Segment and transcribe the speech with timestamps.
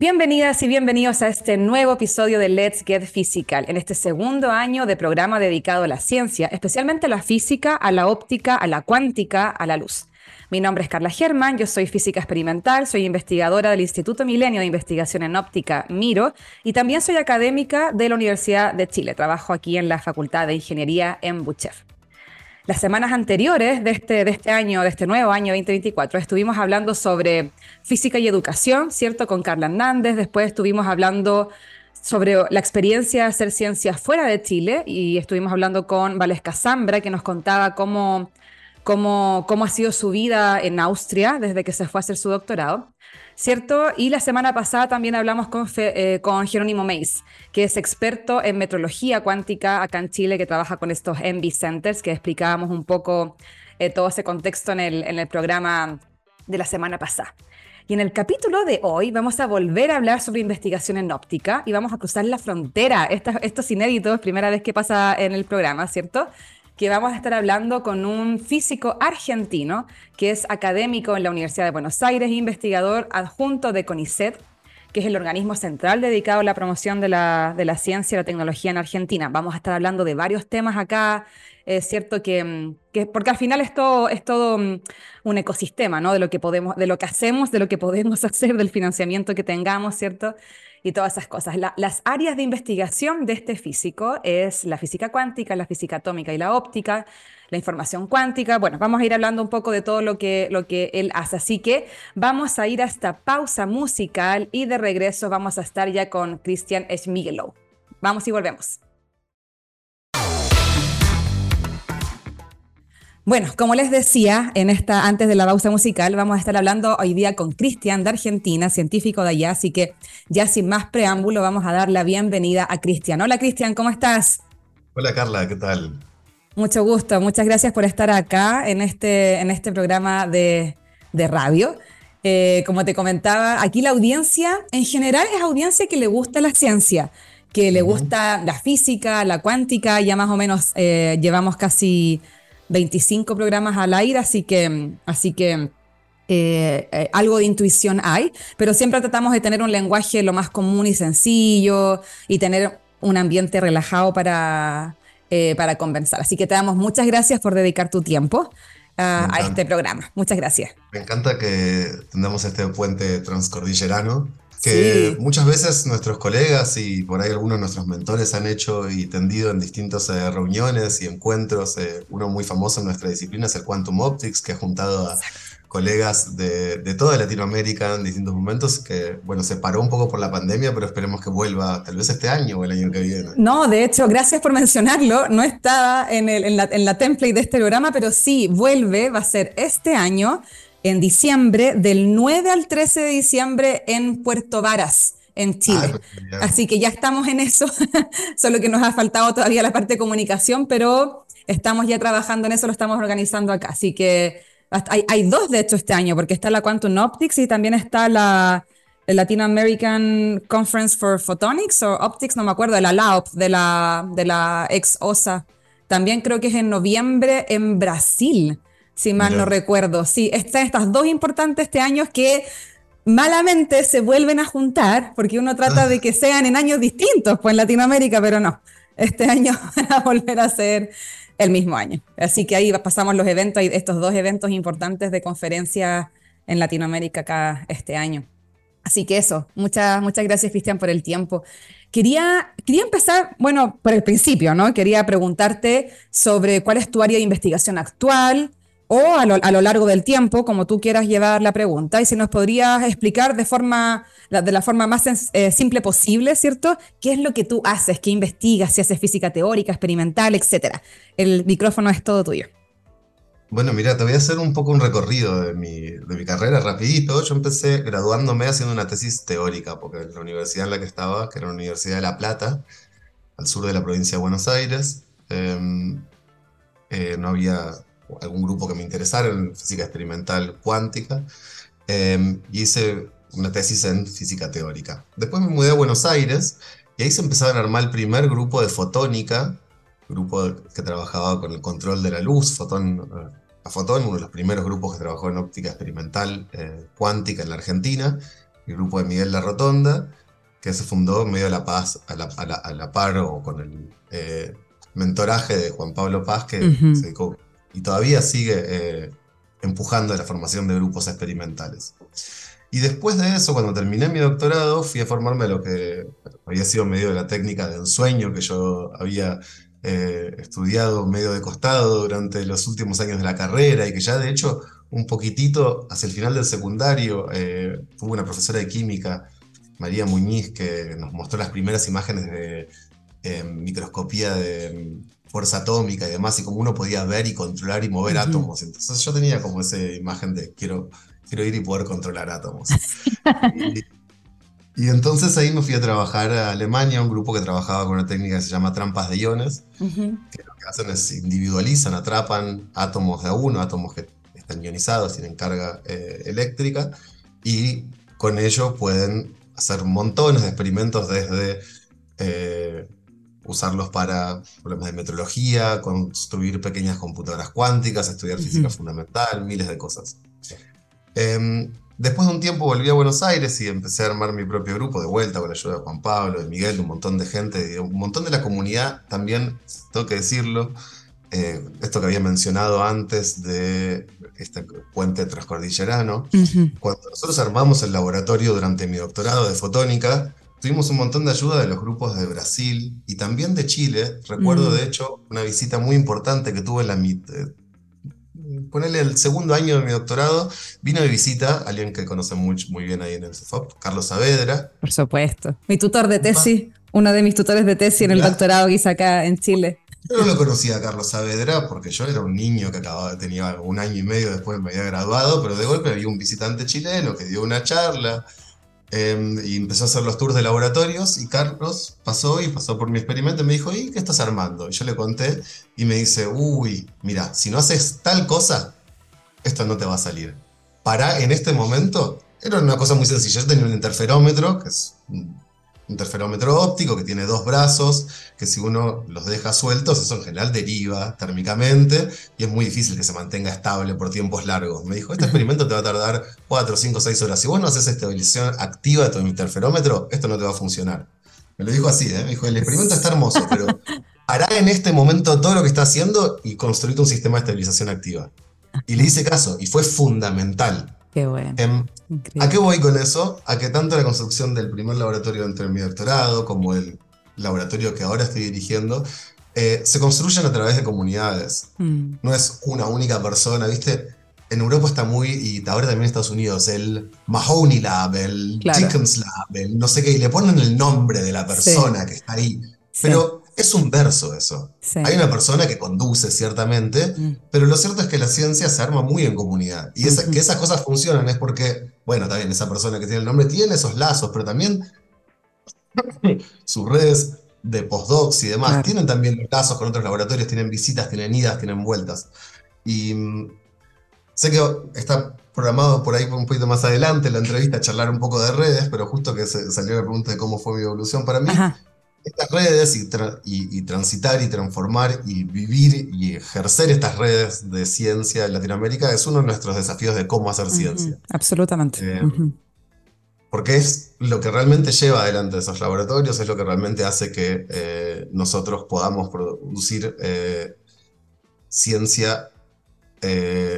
[0.00, 4.86] Bienvenidas y bienvenidos a este nuevo episodio de Let's Get Physical, en este segundo año
[4.86, 8.80] de programa dedicado a la ciencia, especialmente a la física, a la óptica, a la
[8.80, 10.06] cuántica, a la luz.
[10.48, 14.66] Mi nombre es Carla Germán, yo soy física experimental, soy investigadora del Instituto Milenio de
[14.68, 16.32] Investigación en Óptica, MIRO,
[16.64, 19.14] y también soy académica de la Universidad de Chile.
[19.14, 21.89] Trabajo aquí en la Facultad de Ingeniería en Buchef.
[22.66, 26.94] Las semanas anteriores de este, de este año, de este nuevo año 2024, estuvimos hablando
[26.94, 27.52] sobre
[27.82, 29.26] física y educación, ¿cierto?
[29.26, 30.16] Con Carla Hernández.
[30.16, 31.48] Después estuvimos hablando
[32.02, 37.00] sobre la experiencia de hacer ciencia fuera de Chile y estuvimos hablando con Valesca Zambra,
[37.00, 38.30] que nos contaba cómo,
[38.84, 42.28] cómo, cómo ha sido su vida en Austria desde que se fue a hacer su
[42.28, 42.92] doctorado.
[43.40, 43.86] ¿cierto?
[43.96, 48.58] Y la semana pasada también hablamos con, eh, con Jerónimo Meis, que es experto en
[48.58, 53.36] metrología cuántica acá en Chile, que trabaja con estos Envy Centers, que explicábamos un poco
[53.78, 55.98] eh, todo ese contexto en el, en el programa
[56.46, 57.34] de la semana pasada.
[57.88, 61.64] Y en el capítulo de hoy vamos a volver a hablar sobre investigación en óptica
[61.66, 63.04] y vamos a cruzar la frontera.
[63.06, 66.28] Esto, esto es inédito, primera vez que pasa en el programa, ¿cierto?
[66.80, 69.86] que vamos a estar hablando con un físico argentino
[70.16, 74.42] que es académico en la Universidad de Buenos Aires, investigador adjunto de CONICET,
[74.92, 78.18] que es el organismo central dedicado a la promoción de la, de la ciencia y
[78.18, 79.28] la tecnología en Argentina.
[79.28, 81.26] Vamos a estar hablando de varios temas acá,
[81.66, 84.80] es cierto que, que, porque al final es todo, es todo mm,
[85.24, 86.12] un ecosistema, ¿no?
[86.12, 89.34] De lo que podemos, de lo que hacemos, de lo que podemos hacer, del financiamiento
[89.34, 90.34] que tengamos, ¿cierto?
[90.82, 91.56] y todas esas cosas.
[91.76, 96.38] las áreas de investigación de este físico es la física cuántica, la física atómica y
[96.38, 97.06] la óptica,
[97.50, 98.58] la información cuántica.
[98.58, 101.36] Bueno, vamos a ir hablando un poco de todo lo que, lo que él hace.
[101.36, 105.90] Así que vamos a ir a esta pausa musical y de regreso vamos a estar
[105.90, 107.54] ya con Christian Schmigelow.
[108.00, 108.80] Vamos y volvemos.
[113.26, 116.96] Bueno, como les decía, en esta, antes de la pausa musical, vamos a estar hablando
[116.98, 119.94] hoy día con Cristian de Argentina, científico de allá, así que
[120.28, 123.20] ya sin más preámbulo vamos a dar la bienvenida a Cristian.
[123.20, 124.40] Hola Cristian, ¿cómo estás?
[124.94, 126.00] Hola Carla, ¿qué tal?
[126.56, 130.76] Mucho gusto, muchas gracias por estar acá en este, en este programa de,
[131.12, 131.76] radio.
[132.22, 136.50] Eh, como te comentaba, aquí la audiencia en general es audiencia que le gusta la
[136.50, 137.10] ciencia,
[137.52, 142.20] que le gusta la física, la cuántica, ya más o menos eh, llevamos casi
[142.68, 145.70] 25 programas al aire, así que, así que
[146.32, 150.48] eh, eh, algo de intuición hay, pero siempre tratamos de tener un lenguaje lo más
[150.48, 154.94] común y sencillo y tener un ambiente relajado para,
[155.30, 156.20] eh, para conversar.
[156.20, 158.50] Así que te damos muchas gracias por dedicar tu tiempo
[158.96, 160.10] a, a este programa.
[160.14, 160.72] Muchas gracias.
[160.92, 164.28] Me encanta que tengamos este puente transcordillerano
[164.62, 169.06] que muchas veces nuestros colegas y por ahí algunos de nuestros mentores han hecho y
[169.06, 171.78] tendido en distintas eh, reuniones y encuentros.
[171.78, 175.18] Eh, uno muy famoso en nuestra disciplina es el Quantum Optics, que ha juntado a
[175.70, 180.18] colegas de, de, toda Latinoamérica en distintos momentos, que bueno, se paró un poco por
[180.18, 183.30] la pandemia, pero esperemos que vuelva tal vez este año o el año que viene.
[183.36, 185.28] No, de hecho, gracias por mencionarlo.
[185.28, 189.10] No estaba en, el, en, la, en la template de este programa, pero sí, vuelve,
[189.10, 190.42] va a ser este año
[190.82, 195.92] en diciembre, del 9 al 13 de diciembre en Puerto Varas, en Chile.
[196.32, 197.66] Ah, Así que ya estamos en eso,
[198.36, 202.54] solo que nos ha faltado todavía la parte de comunicación, pero estamos ya trabajando en
[202.54, 203.68] eso, lo estamos organizando acá.
[203.68, 207.46] Así que hay, hay dos, de hecho, este año, porque está la Quantum Optics y
[207.46, 208.64] también está la
[209.06, 214.06] Latin American Conference for Photonics o Optics, no me acuerdo, de la LAOP, de la,
[214.14, 215.46] de la ex OSA.
[215.88, 218.60] También creo que es en noviembre en Brasil
[219.00, 220.04] si mal no recuerdo.
[220.04, 222.44] Sí, están estas dos importantes este año que
[223.06, 227.54] malamente se vuelven a juntar, porque uno trata de que sean en años distintos, pues
[227.54, 228.60] en Latinoamérica, pero no.
[228.96, 230.90] Este año van a volver a ser
[231.40, 232.00] el mismo año.
[232.16, 236.12] Así que ahí pasamos los eventos, estos dos eventos importantes de conferencia
[236.46, 238.26] en Latinoamérica este año.
[238.84, 241.42] Así que eso, muchas, muchas gracias Cristian por el tiempo.
[241.90, 244.72] Quería, quería empezar, bueno, por el principio, ¿no?
[244.74, 248.50] Quería preguntarte sobre cuál es tu área de investigación actual,
[248.92, 252.28] o a lo, largo del tiempo, como tú quieras llevar la pregunta, y si nos
[252.28, 256.76] podrías explicar de, forma, de la forma más eh, simple posible, ¿cierto?
[257.00, 258.00] ¿Qué es lo que tú haces?
[258.00, 258.72] ¿Qué investigas?
[258.72, 260.82] Si haces física teórica, experimental, etcétera.
[261.16, 262.46] El micrófono es todo tuyo.
[263.48, 266.58] Bueno, mira, te voy a hacer un poco un recorrido de mi, de mi carrera
[266.58, 267.22] rapidito.
[267.22, 271.38] Yo empecé graduándome haciendo una tesis teórica, porque la universidad en la que estaba, que
[271.38, 272.64] era la Universidad de La Plata,
[273.36, 276.02] al sur de la provincia de Buenos Aires, em,
[276.90, 277.84] eh, no había
[278.20, 281.24] algún grupo que me interesara en física experimental cuántica,
[281.86, 285.04] em, y hice una tesis en física teórica.
[285.16, 286.58] Después me mudé a Buenos Aires
[286.96, 289.56] y ahí se empezaron a armar el primer grupo de fotónica,
[290.08, 294.22] grupo que trabajaba con el control de la luz, fotón, eh, a Fotón, uno de
[294.22, 298.18] los primeros grupos que trabajó en óptica experimental eh, cuántica en la Argentina.
[298.66, 300.08] el grupo de Miguel La Rotonda,
[300.60, 303.60] que se fundó en medio de la paz, a la, a la, par o con
[303.60, 304.54] el eh,
[304.94, 307.36] mentoraje de Juan Pablo Paz, que se dedicó
[307.72, 309.10] y todavía sigue eh,
[309.62, 311.94] empujando la formación de grupos experimentales.
[312.70, 316.06] Y después de eso, cuando terminé mi doctorado, fui a formarme lo que
[316.46, 319.40] había sido medio de la técnica de ensueño que yo había
[319.82, 324.18] eh, estudiado medio de costado durante los últimos años de la carrera y que ya
[324.18, 329.28] de hecho un poquitito hacia el final del secundario eh, una profesora de química,
[329.78, 332.68] María Muñiz, que nos mostró las primeras imágenes de
[333.22, 334.98] eh, microscopía de
[335.30, 338.62] fuerza atómica y demás, y cómo uno podía ver y controlar y mover átomos.
[338.62, 340.90] Entonces yo tenía como esa imagen de quiero,
[341.28, 342.68] quiero ir y poder controlar átomos.
[344.76, 348.06] y, entonces ahí me fui a trabajar a Alemania, un grupo que trabajaba con una
[348.06, 353.22] técnica que se llama trampas de iones, que lo que hacen es individualizan, atrapan átomos
[353.22, 356.90] de a uno, átomos que están ionizados, tienen carga eh, eléctrica,
[357.44, 357.84] y
[358.16, 361.60] con ello pueden hacer montones de experimentos desde...
[362.18, 362.88] Eh,
[363.44, 370.16] usarlos para problemas de metrología, construir pequeñas computadoras cuánticas, estudiar física fundamental, miles de cosas.
[371.14, 374.74] Em, después de un tiempo volví a Buenos Aires y empecé a armar mi propio
[374.74, 377.26] grupo de vuelta con la ayuda de Juan Pablo, de Miguel, de un montón de
[377.26, 379.58] gente, de un montón de la comunidad también,
[379.92, 380.72] tengo que decirlo,
[381.32, 384.06] eh, esto que había mencionado antes de
[384.36, 386.28] este puente transcordillerano.
[386.80, 391.60] Cuando nosotros armamos el laboratorio durante mi doctorado de fotónica, Tuvimos un montón de ayuda
[391.60, 394.20] de los grupos de Brasil y también de Chile.
[394.28, 394.74] Recuerdo, mm.
[394.74, 397.34] de hecho, una visita muy importante que tuve en la mitad.
[397.34, 397.54] Eh,
[398.70, 400.50] ponerle el segundo año de mi doctorado,
[400.82, 404.72] vino de visita alguien que conoce muy, muy bien ahí en el CEFOP, Carlos Saavedra.
[404.80, 405.56] Por supuesto.
[405.66, 408.88] Mi tutor de tesis, uno de mis tutores de tesis en el doctorado que hice
[408.88, 409.78] acá en Chile.
[410.08, 413.60] Yo no lo conocía a Carlos Saavedra porque yo era un niño que acababa, tenía
[413.60, 417.14] un año y medio después me había graduado, pero de golpe había un visitante chileno
[417.14, 418.24] que dio una charla
[418.92, 422.90] Em, y empezó a hacer los tours de laboratorios y Carlos pasó y pasó por
[422.90, 424.68] mi experimento y me dijo, ¿y qué estás armando?
[424.68, 425.42] Y yo le conté
[425.76, 428.74] y me dice, uy, mira, si no haces tal cosa,
[429.44, 430.34] esto no te va a salir.
[430.82, 433.42] Para en este momento, era una cosa muy sencilla.
[433.42, 434.94] Yo tenía un interferómetro, que es
[435.90, 438.06] interferómetro óptico que tiene dos brazos,
[438.38, 442.08] que si uno los deja sueltos, eso en general deriva térmicamente
[442.38, 444.84] y es muy difícil que se mantenga estable por tiempos largos.
[444.84, 447.40] Me dijo, este experimento te va a tardar 4, 5, 6 horas.
[447.40, 451.06] Si vos no haces estabilización activa de tu interferómetro, esto no te va a funcionar.
[451.58, 452.22] Me lo dijo así, ¿eh?
[452.24, 453.66] me dijo, el experimento está hermoso, pero
[454.26, 457.88] hará en este momento todo lo que está haciendo y construir un sistema de estabilización
[457.88, 458.30] activa.
[458.86, 460.96] Y le hice caso, y fue fundamental.
[461.12, 461.54] Qué bueno.
[461.56, 461.86] Em,
[462.40, 463.40] ¿A qué voy con eso?
[463.46, 466.98] A que tanto la construcción del primer laboratorio entre mi doctorado como el
[467.36, 469.04] laboratorio que ahora estoy dirigiendo
[469.54, 471.68] eh, se construyen a través de comunidades.
[471.78, 472.14] Mm.
[472.22, 474.08] No es una única persona, ¿viste?
[474.48, 479.18] En Europa está muy, y ahora también en Estados Unidos, el Mahoney Lab, el Chickens
[479.18, 482.32] Lab, el no sé qué, y le ponen el nombre de la persona que está
[482.32, 482.60] ahí.
[483.00, 484.70] Pero es un verso eso.
[485.04, 487.36] Hay una persona que conduce, ciertamente, mm.
[487.50, 489.92] pero lo cierto es que la ciencia se arma muy en comunidad.
[489.94, 493.46] Y que esas cosas funcionan es porque, bueno, también esa persona que tiene el nombre
[493.46, 494.90] tiene esos lazos, pero también
[496.64, 501.34] sus redes de postdocs y demás tienen también lazos con otros laboratorios, tienen visitas, tienen
[501.34, 502.28] idas, tienen vueltas.
[502.84, 503.52] Y mm,
[504.34, 504.60] sé que
[504.94, 508.88] está programado por ahí un poquito más adelante la entrevista, charlar un poco de redes,
[508.90, 511.52] pero justo que salió la pregunta de cómo fue mi evolución para mí
[512.24, 512.96] estas redes
[513.44, 519.26] y, transitar y transformar y vivir y ejercer estas redes de ciencia en Latinoamérica es
[519.26, 521.18] uno de nuestros desafíos de cómo hacer ciencia.
[521.30, 522.18] Absolutamente.
[522.18, 522.22] Eh,
[523.50, 527.66] porque es lo que realmente lleva adelante esos laboratorios, es lo que realmente hace que
[527.68, 530.76] eh, nosotros podamos producir eh,
[531.68, 532.50] ciencia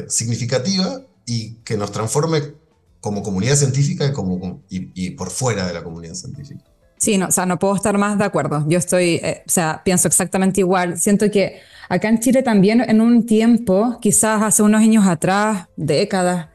[0.06, 2.54] significativa y que nos transforme
[3.00, 6.71] como comunidad científica y, como, y por fuera de la comunidad científica.
[7.02, 8.64] Sí, no, o sea, no puedo estar más de acuerdo.
[8.68, 10.96] Yo estoy, eh, o sea, pienso exactamente igual.
[10.98, 16.46] Siento que acá en Chile también en un tiempo, quizás hace unos años atrás, décadas,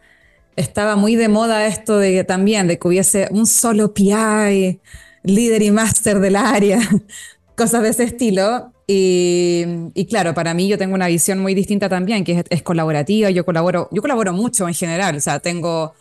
[0.55, 4.79] estaba muy de moda esto de que también, de que hubiese un solo PI,
[5.23, 6.79] líder y máster del área,
[7.57, 8.71] cosas de ese estilo.
[8.87, 12.63] Y, y, claro, para mí yo tengo una visión muy distinta también, que es, es,
[12.63, 13.29] colaborativa.
[13.31, 15.17] Yo colaboro, yo colaboro mucho en general.
[15.17, 15.93] O sea, tengo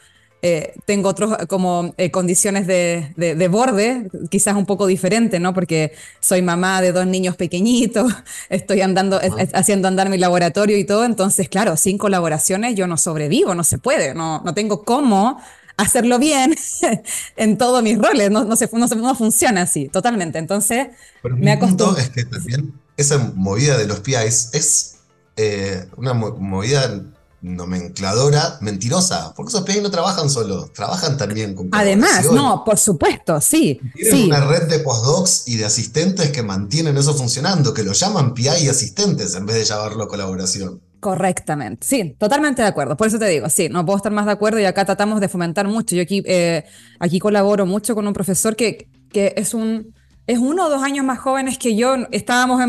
[0.42, 5.54] eh, tengo otras como eh, condiciones de, de, borde, quizás un poco diferente, ¿no?
[5.54, 8.12] Porque soy mamá de dos niños pequeñitos,
[8.48, 9.20] estoy andando,
[9.54, 13.78] haciendo andar mi laboratorio y todo, entonces, claro, sin colaboraciones yo no sobrevivo, no se
[13.78, 15.40] puede, no, no tengo cómo
[15.76, 16.54] hacerlo bien
[17.36, 20.38] en todos mis roles, no, no, se, no, no funciona así, totalmente.
[20.38, 20.88] Entonces,
[21.22, 24.96] me es que también esa movida de los PIs es
[25.36, 27.02] eh, una movida
[27.42, 33.40] nomencladora mentirosa, porque esos PI no trabajan solo, trabajan también con Además, no, por supuesto,
[33.40, 33.80] sí.
[33.94, 38.34] Tienen una red de postdocs y de asistentes que mantienen eso funcionando, que lo llaman
[38.34, 40.80] PI y asistentes en vez de llamarlo colaboración.
[41.00, 42.96] Correctamente, sí, totalmente de acuerdo.
[42.96, 45.28] Por eso te digo, sí, no puedo estar más de acuerdo y acá tratamos de
[45.28, 45.94] fomentar mucho.
[45.94, 46.64] Yo aquí, eh,
[46.98, 49.94] aquí colaboro mucho con un profesor que, que es un
[50.26, 51.95] es uno o dos años más jóvenes que yo.
[52.11, 52.61] Estábamos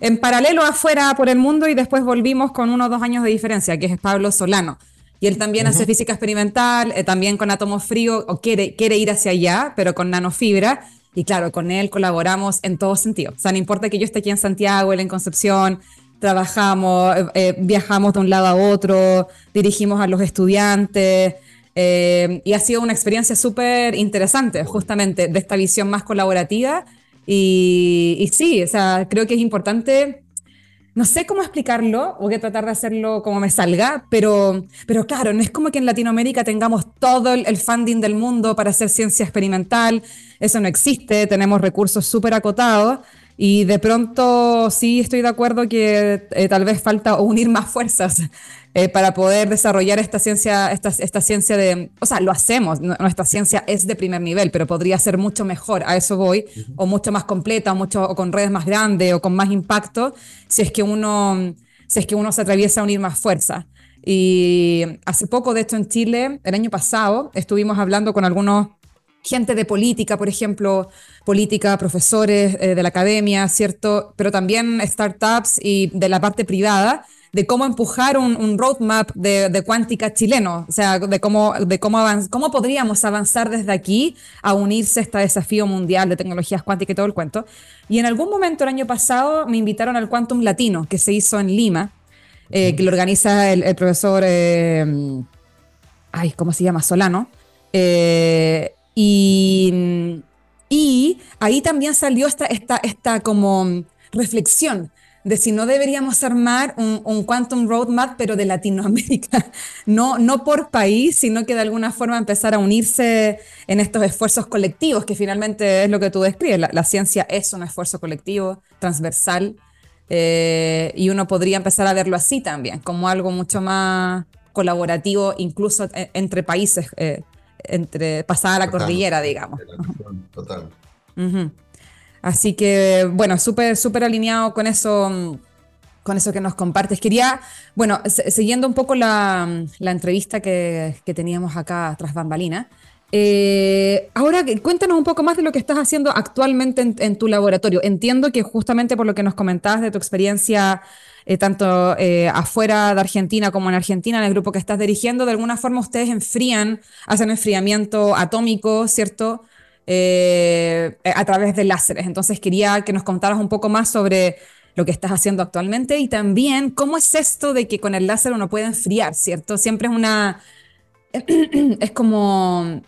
[0.00, 3.30] en, paralelo afuera por el mundo y después volvimos con uno o dos años de
[3.30, 4.78] diferencia, que es Pablo Solano.
[5.20, 9.10] Y él también hace física experimental, eh, también con átomos fríos, o quiere, quiere ir
[9.10, 10.88] hacia allá, pero con nanofibra.
[11.14, 13.32] Y claro, con él colaboramos en todo sentido.
[13.36, 15.80] O sea, no importa que yo esté aquí en Santiago, él en Concepción,
[16.18, 21.34] trabajamos, eh, eh, viajamos de un lado a otro, dirigimos a los estudiantes.
[21.74, 26.84] y ha sido una experiencia súper interesante, justamente, de esta visión más colaborativa
[27.26, 30.24] y, sí, o sea, creo que es importante,
[30.94, 35.32] no sé cómo explicarlo, voy a tratar de hacerlo como me salga, pero, pero claro,
[35.32, 39.24] no es como que en Latinoamérica tengamos todo el, funding del mundo para hacer ciencia
[39.24, 40.02] experimental,
[40.40, 43.00] eso no existe, tenemos recursos súper acotados.
[43.36, 48.22] Y de pronto sí estoy de acuerdo que eh, tal vez falta unir más fuerzas
[48.74, 53.24] eh, para poder desarrollar esta ciencia, esta, esta ciencia de, o sea, lo hacemos, nuestra
[53.24, 56.46] ciencia es de primer nivel, pero podría ser mucho mejor, a eso voy,
[56.76, 60.14] o mucho más completa, o, mucho, o con redes más grandes, o con más impacto,
[60.48, 61.54] si es que uno,
[61.86, 63.66] si es que uno se atraviesa a unir más fuerza.
[64.04, 68.68] Y hace poco, de esto en Chile, el año pasado, estuvimos hablando con algunos
[69.22, 70.88] gente de política, por ejemplo,
[71.24, 74.14] política, profesores eh, de la academia, ¿cierto?
[74.16, 80.12] Pero también startups y de la parte privada, de cómo empujar un, roadmap de, cuántica
[80.12, 85.02] chileno, o sea, de cómo, de cómo, cómo podríamos avanzar desde aquí a unirse a
[85.02, 87.46] este desafío mundial de tecnologías cuánticas y todo el cuento.
[87.88, 91.40] Y en algún momento el año pasado me invitaron al Quantum Latino, que se hizo
[91.40, 91.90] en Lima,
[92.50, 94.84] eh, que lo organiza el, profesor, eh,
[96.12, 96.82] ay, ¿cómo se llama?
[96.82, 97.28] Solano.
[97.72, 100.22] Eh, y,
[100.68, 104.90] y ahí también salió esta, esta, esta como reflexión
[105.24, 109.50] de si no deberíamos armar un, un, Quantum Roadmap, pero de Latinoamérica,
[109.86, 114.46] no, no por país, sino que de alguna forma empezar a unirse en estos esfuerzos
[114.46, 116.58] colectivos, que finalmente es lo que tú describes.
[116.72, 119.56] La, ciencia es un esfuerzo colectivo, transversal,
[120.08, 125.88] eh, y uno podría empezar a verlo así también, como algo mucho más colaborativo, incluso
[125.94, 127.22] e, entre países, eh,
[127.64, 129.60] entre pasada la cordillera, digamos.
[130.32, 130.68] Total.
[132.22, 135.38] Así que, bueno, súper, súper alineado con eso,
[136.04, 137.00] con eso que nos compartes.
[137.00, 137.40] Quería,
[137.74, 142.68] bueno, siguiendo un poco la, entrevista que, teníamos acá tras bambalina,
[143.14, 147.80] eh, ahora cuéntanos un poco más de lo que estás haciendo actualmente en, tu laboratorio.
[147.82, 150.82] Entiendo que justamente por lo que nos comentabas de tu experiencia
[151.26, 155.26] eh, tanto eh, afuera de Argentina como en Argentina, en el grupo que estás dirigiendo,
[155.26, 159.44] de alguna forma ustedes enfrían, hacen enfriamiento atómico, ¿cierto?
[159.86, 162.06] A través de láseres.
[162.06, 164.36] Entonces quería que nos contaras un poco más sobre
[164.74, 168.32] lo que estás haciendo actualmente y también cómo es esto de que con el láser
[168.32, 169.58] uno puede enfriar, ¿cierto?
[169.58, 170.40] Siempre es una...
[171.12, 172.82] es como...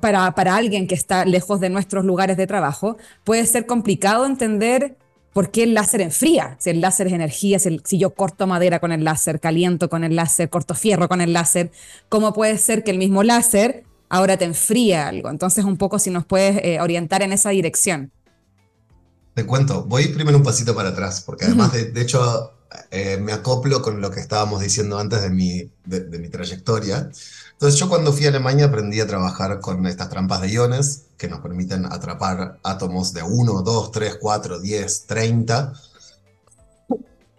[0.00, 4.96] Para, para alguien que está lejos de nuestros lugares de trabajo, puede ser complicado entender
[5.32, 6.56] por qué el láser enfría.
[6.58, 10.04] Si el láser es energía, si, si, yo corto madera con el láser, caliento con
[10.04, 11.70] el láser, corto fierro con el láser,
[12.08, 15.30] ¿cómo puede ser que el mismo láser ahora te enfría algo.
[15.30, 18.12] Entonces, un poco si nos puedes eh, orientar en esa dirección.
[19.32, 22.52] Te cuento, voy primero un pasito para atrás, porque además, de, hecho,
[22.90, 27.08] eh, me acoplo con lo que estábamos diciendo antes de mi, de, mi trayectoria.
[27.60, 31.28] Entonces, yo cuando fui a Alemania aprendí a trabajar con estas trampas de iones que
[31.28, 35.74] nos permiten atrapar átomos de 1, 2, 3, 4, 10, 30.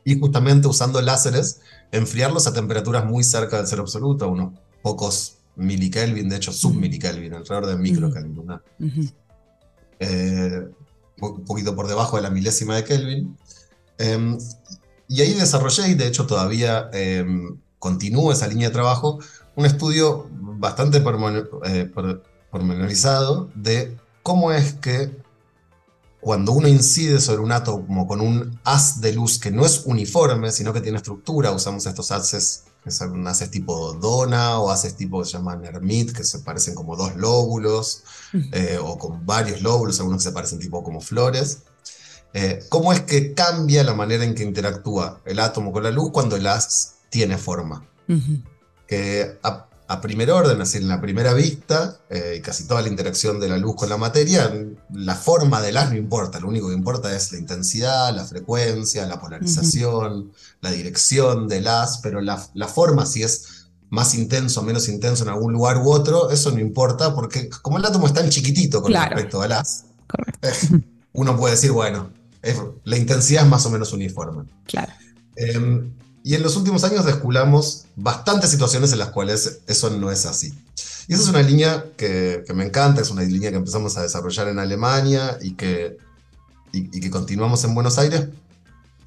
[0.06, 1.62] Y justamente usando láseres,
[1.92, 7.66] enfriarlos a temperaturas muy cerca del cero absoluto, unos pocos milikelvin, de hecho submilikelvin, alrededor
[7.66, 8.62] de microkelvin.
[10.00, 10.68] Eh,
[11.20, 13.36] un poquito por debajo de la milésima de Kelvin.
[13.98, 14.38] Em,
[15.08, 19.18] y ahí desarrollé, y de hecho todavía em, continúo esa línea de trabajo,
[19.56, 21.04] un estudio bastante
[21.66, 21.92] eh,
[22.52, 25.22] pormenorizado de cómo es que
[26.20, 30.52] cuando uno incide sobre un átomo con un haz de luz que no es uniforme,
[30.52, 35.20] sino que tiene estructura, usamos estos haces que son haces tipo dona o haces tipo
[35.20, 38.04] que se llaman hermit, que se parecen como dos lóbulos,
[38.34, 41.60] eh, o con varios lóbulos, algunos que se parecen tipo como flores.
[42.34, 46.12] Eh, ¿Cómo es que cambia la manera en que interactúa el átomo con la luz
[46.12, 47.88] cuando el haz tiene forma?
[48.92, 52.82] Que a, a primer orden, es decir, en la primera vista, eh, y casi toda
[52.82, 54.50] la interacción de la luz con la materia,
[54.94, 59.06] la forma del haz no importa, lo único que importa es la intensidad, la frecuencia,
[59.06, 60.32] la polarización,
[60.62, 62.38] la dirección del haz, pero la,
[62.70, 66.62] forma, si es más intenso o menos intenso en algún lugar u otro, eso no
[66.62, 69.84] importa, porque como el átomo es tan chiquitito con respecto al haz,
[71.12, 72.12] uno puede decir, bueno,
[72.86, 74.46] la intensidad es más o menos uniforme.
[74.68, 74.94] Claro.
[75.36, 75.92] Em,
[76.24, 80.54] y en los últimos años desculamos bastantes situaciones en las cuales eso no es así.
[81.08, 84.48] Y esa es una línea que, me encanta, es una línea que empezamos a desarrollar
[84.48, 85.98] en Alemania y que,
[86.72, 88.28] y, que continuamos en Buenos Aires,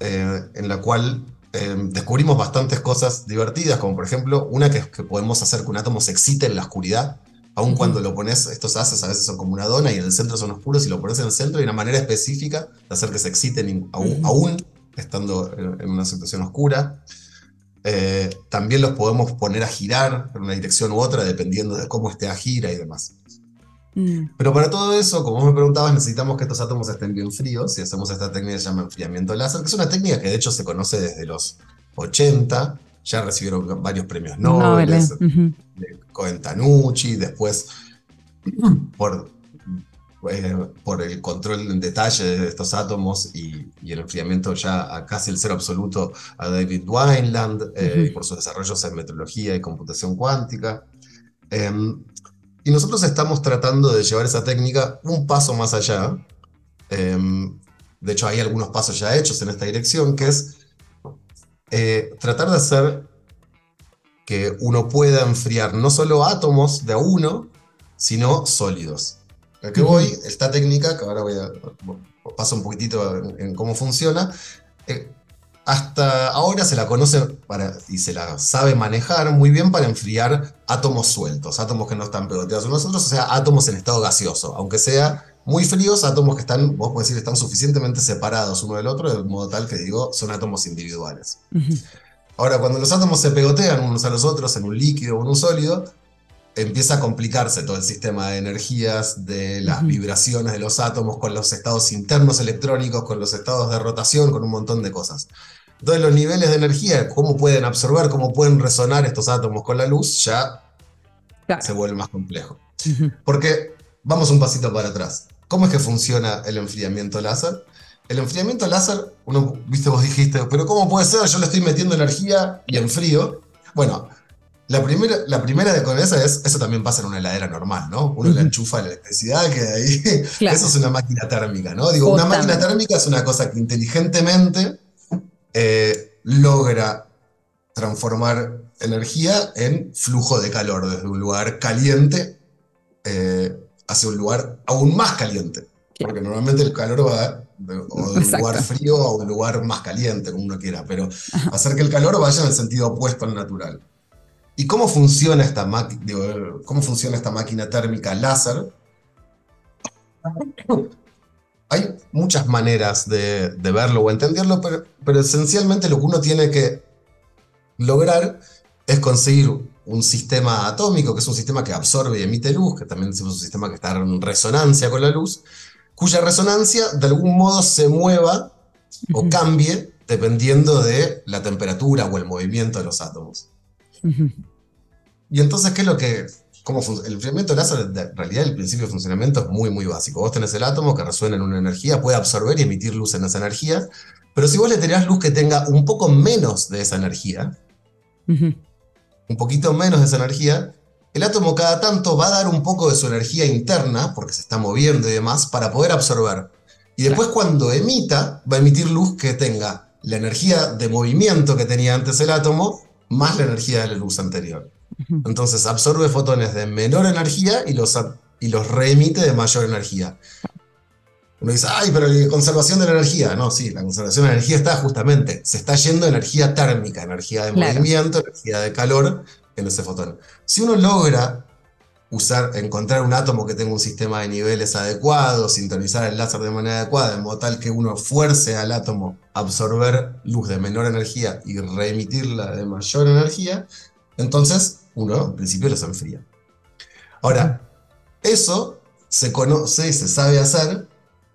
[0.01, 5.03] eh, en la cual eh, descubrimos bastantes cosas divertidas, como por ejemplo una que, que
[5.03, 7.21] podemos hacer que un átomo se excite en la oscuridad,
[7.55, 10.11] aun cuando lo pones, estos haces a veces son como una dona y en el
[10.11, 13.09] centro son oscuros, y lo pones en el centro hay una manera específica de hacer
[13.09, 14.57] que se exciten aún, aún
[14.97, 17.03] estando en una situación oscura.
[17.83, 22.09] Eh, también los podemos poner a girar en una dirección u otra, dependiendo de cómo
[22.09, 23.13] esté a gira y demás.
[23.93, 24.29] Mm.
[24.37, 27.77] Pero para todo eso, como vos me preguntabas, necesitamos que estos átomos estén bien fríos
[27.77, 30.35] y hacemos esta técnica que se llama enfriamiento láser, que es una técnica que de
[30.35, 31.59] hecho se conoce desde los
[31.95, 37.67] 80, ya recibieron varios premios Nobel, de Cohen Tanucci, después
[38.97, 39.29] por
[40.29, 45.31] eh, por el control en detalle de estos átomos y, el enfriamiento ya a casi
[45.31, 50.83] el cero absoluto a David Wineland, eh, por sus desarrollos en metrología y computación cuántica.
[51.49, 52.03] Em,
[52.63, 56.17] y nosotros estamos tratando de llevar esa técnica un paso más allá.
[56.89, 57.59] Em,
[58.01, 60.57] de hecho, hay algunos pasos ya hechos en esta dirección, que es
[61.71, 63.07] eh, tratar de hacer
[64.25, 67.47] que uno pueda enfriar no solo átomos de a uno,
[67.95, 69.19] sino sólidos.
[69.65, 70.05] ¿A qué voy?
[70.25, 71.51] Esta técnica, que ahora voy a
[72.35, 74.31] paso un poquitito en, cómo funciona,
[74.87, 75.11] eh,
[75.65, 80.55] hasta ahora se la conoce para, y se la sabe manejar muy bien para enfriar
[80.67, 84.55] átomos sueltos, átomos que no están pegoteados unos nosotros, o sea, átomos en estado gaseoso,
[84.55, 88.87] aunque sea muy fríos, átomos que están, vos podés decir, están suficientemente separados uno del
[88.87, 91.39] otro, de modo tal que digo, son átomos individuales.
[92.37, 95.27] Ahora, cuando los átomos se pegotean unos a los otros en un líquido o en
[95.27, 95.85] un sólido,
[96.55, 101.33] empieza a complicarse todo el sistema de energías, de las vibraciones de los átomos, con
[101.33, 105.27] los estados internos electrónicos, con los estados de rotación, con un montón de cosas.
[105.79, 109.85] Entonces los niveles de energía, cómo pueden absorber, cómo pueden resonar estos átomos con la
[109.85, 110.63] luz, ya
[111.59, 112.57] se vuelve más complejo.
[113.23, 115.27] Porque vamos un pasito para atrás.
[115.47, 117.65] ¿Cómo es que funciona el enfriamiento láser?
[118.07, 121.27] El enfriamiento láser, uno, viste, vos dijiste, pero ¿cómo puede ser?
[121.27, 123.41] Yo le estoy metiendo energía y enfrío.
[123.73, 124.09] Bueno,
[124.67, 127.89] la primera, la primera de con esa es, eso también pasa en una heladera normal,
[127.89, 128.13] ¿no?
[128.17, 130.01] Uno le enchufa la electricidad, que ahí,
[130.51, 131.91] eso es una máquina térmica, ¿no?
[131.91, 134.79] Digo, una máquina térmica es una cosa que inteligentemente
[135.53, 137.07] eh, logra
[137.73, 142.39] transformar energía en flujo de calor desde un lugar caliente
[143.03, 143.55] eh,
[143.87, 145.67] hacia un lugar aún más caliente.
[145.99, 150.43] Porque normalmente el calor va de, un lugar frío a un lugar más caliente, como
[150.43, 151.07] uno quiera, pero
[151.51, 153.79] hacer que el calor vaya en el sentido opuesto al natural.
[154.55, 155.69] ¿Y cómo funciona esta,
[156.65, 158.73] cómo funciona esta máquina térmica láser?
[161.69, 164.61] Hay muchas maneras de, verlo o entenderlo,
[165.03, 166.83] pero, esencialmente lo que uno tiene que
[167.77, 168.39] lograr
[168.87, 169.51] es conseguir
[169.85, 173.21] un sistema atómico, que es un sistema que absorbe y emite luz, que también es
[173.21, 175.43] un sistema que está en resonancia con la luz,
[175.95, 178.53] cuya resonancia de algún modo se mueva
[179.13, 183.49] o cambie dependiendo de la temperatura o el movimiento de los átomos.
[185.29, 186.25] Y entonces, ¿qué es lo que...
[186.63, 190.21] Cómo el enfriamiento láser, en realidad, el principio de funcionamiento es muy, muy básico.
[190.21, 193.23] Vos tenés el átomo que resuena en una energía, puede absorber y emitir luz en
[193.23, 193.87] esa energía,
[194.33, 197.57] pero si vos le tenés luz que tenga un poco menos de esa energía,
[198.27, 200.73] un poquito menos de esa energía,
[201.13, 204.41] el átomo cada tanto va a dar un poco de su energía interna, porque se
[204.41, 206.49] está moviendo y demás, para poder absorber.
[206.97, 211.65] Y después cuando emita, va a emitir luz que tenga la energía de movimiento que
[211.65, 214.69] tenía antes el átomo, más la energía de la luz anterior.
[215.25, 217.97] Entonces absorbe fotones de menor energía y los,
[218.39, 220.17] y los reemite de mayor energía.
[221.41, 223.35] Uno dice, ay, pero la conservación de la energía.
[223.35, 227.45] No, sí, la conservación de la energía está justamente, se está yendo energía térmica, energía
[227.45, 229.23] de movimiento, energía de calor
[229.55, 230.17] en ese fotón.
[230.45, 231.44] Si uno logra
[232.09, 236.51] usar, encontrar un átomo que tenga un sistema de niveles adecuado, sintonizar el láser de
[236.51, 240.85] manera adecuada, de modo tal que uno fuerce al átomo a absorber luz de menor
[240.85, 243.67] energía y reemitirla de mayor energía,
[244.17, 246.25] entonces uno en principio los enfría.
[247.21, 247.61] Ahora,
[248.23, 250.87] eso se conoce y se sabe hacer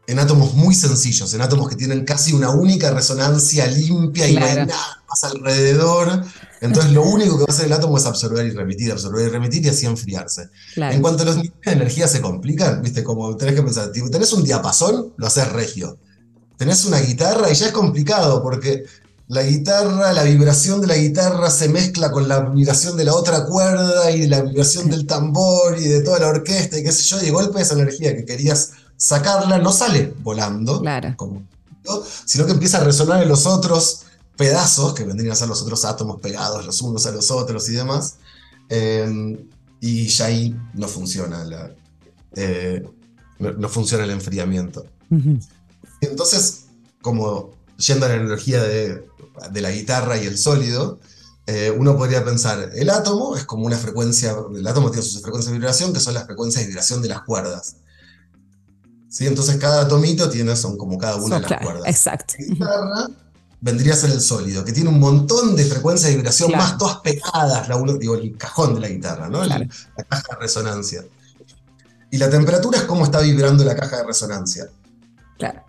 [0.06, 4.44] en átomos muy sencillos, en átomos que tienen casi una única resonancia limpia y no
[4.44, 6.24] hay nada más alrededor.
[6.60, 9.30] Entonces lo único que va a hacer el átomo es absorber y remitir, absorber y
[9.30, 10.50] remitir y así enfriarse.
[10.76, 14.32] En cuanto a los niveles de energía se complican, viste, como tenés que pensar, tenés
[14.32, 15.98] un diapasón, lo haces regio.
[16.58, 18.84] Tenés una guitarra y ya es complicado porque
[19.28, 23.46] la guitarra, la vibración de la guitarra se mezcla con la vibración de la otra
[23.46, 27.22] cuerda y la vibración del tambor y de toda la orquesta y qué sé yo,
[27.22, 30.82] y de golpe esa energía que querías sacarla no sale volando,
[32.26, 34.02] sino que empieza a resonar en los otros
[34.40, 37.72] pedazos, que vendrían a ser los otros átomos pegados los unos a los otros y
[37.72, 38.16] demás,
[38.70, 39.36] em,
[39.82, 41.70] y ya ahí no funciona, la,
[42.36, 42.82] eh,
[43.38, 44.86] no, funciona el enfriamiento.
[46.00, 46.64] Entonces,
[47.02, 49.04] como yendo a la energía de,
[49.52, 50.98] la guitarra y el sólido,
[51.46, 55.52] eh, uno podría pensar, el átomo es como una frecuencia, el átomo tiene sus frecuencias
[55.52, 57.76] de vibración, que son las frecuencias de vibración de las cuerdas.
[59.10, 59.26] ¿Sí?
[59.26, 61.86] Entonces cada atomito tiene, son como cada una de las cuerdas.
[61.86, 62.34] Exacto.
[62.38, 63.08] La guitarra
[63.60, 66.98] vendría a ser el sólido, que tiene un montón de frecuencias de vibración más todas
[66.98, 69.44] pegadas, la, digo, el cajón de la guitarra, ¿no?
[69.44, 69.66] la
[70.08, 71.04] caja de resonancia.
[72.10, 74.68] Y la temperatura es cómo está vibrando la caja de resonancia.
[75.38, 75.62] Claro.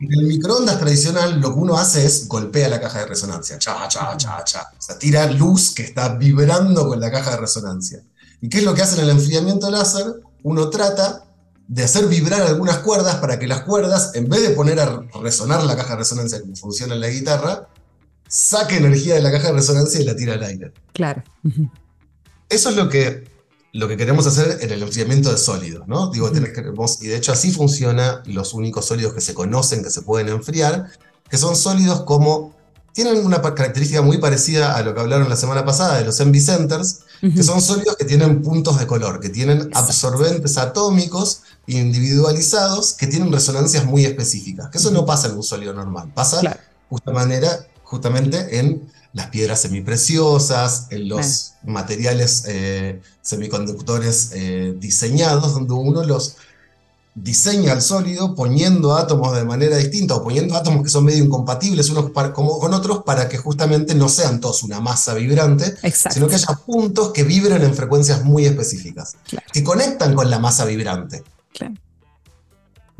[0.00, 3.88] En el microondas tradicional lo que uno hace es golpea la caja de resonancia, cha,
[3.88, 4.70] cha, cha, cha.
[4.78, 8.00] O sea, tira luz que está vibrando con la caja de resonancia.
[8.40, 10.06] ¿Y qué es lo que hace en el enfriamiento láser?
[10.44, 11.24] Uno trata
[11.68, 15.62] de hacer vibrar algunas cuerdas para que las cuerdas, en vez de poner a resonar
[15.62, 17.68] la caja de resonancia como funciona en la guitarra,
[18.26, 20.72] saque energía de la caja de resonancia y la tira al aire.
[20.94, 21.22] Claro.
[22.48, 23.38] Eso es lo que
[23.72, 26.10] lo que queremos hacer en el enfriamiento de sólidos, ¿no?
[26.10, 26.30] Digo,
[27.00, 30.90] y de hecho así funciona los únicos sólidos que se conocen que se pueden enfriar,
[31.28, 32.56] que son sólidos como
[32.98, 36.40] tienen una característica muy parecida a lo que hablaron la semana pasada de los envy
[36.40, 43.06] centers, que son sólidos que tienen puntos de color, que tienen absorbentes atómicos individualizados que
[43.06, 47.68] tienen resonancias muy específicas, que eso no pasa en un sólido normal, pasa de manera
[47.84, 56.34] justamente en las piedras semipreciosas, en los materiales eh, semiconductores eh, diseñados, donde uno los
[57.22, 61.90] diseña al sólido poniendo átomos de manera distinta o poniendo átomos que son medio incompatibles
[61.90, 65.76] unos como con otros para que justamente no sean todos una masa vibrante,
[66.10, 69.16] sino que haya puntos que vibren en frecuencias muy específicas,
[69.52, 71.24] que conectan con la masa vibrante.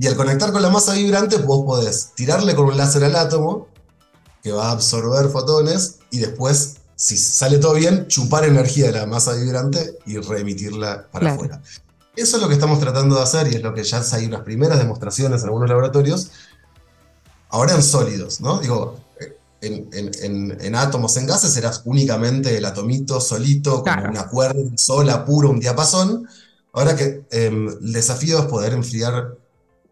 [0.00, 3.68] Y al conectar con la masa vibrante, vos podés tirarle con un láser al átomo
[4.42, 9.06] que va a absorber fotones y después, si sale todo bien, chupar energía de la
[9.06, 11.60] masa vibrante y reemitirla para afuera.
[12.18, 14.40] Eso es lo que estamos tratando de hacer y es lo que ya hay unas
[14.40, 16.32] primeras demostraciones en algunos laboratorios.
[17.48, 18.58] Ahora en sólidos, ¿no?
[18.58, 18.98] Digo,
[19.60, 25.60] en, átomos, en gases, serás únicamente el atomito solito, con una cuerda sola, puro, un
[25.60, 26.26] diapasón.
[26.72, 29.36] Ahora que em, el desafío es poder enfriar,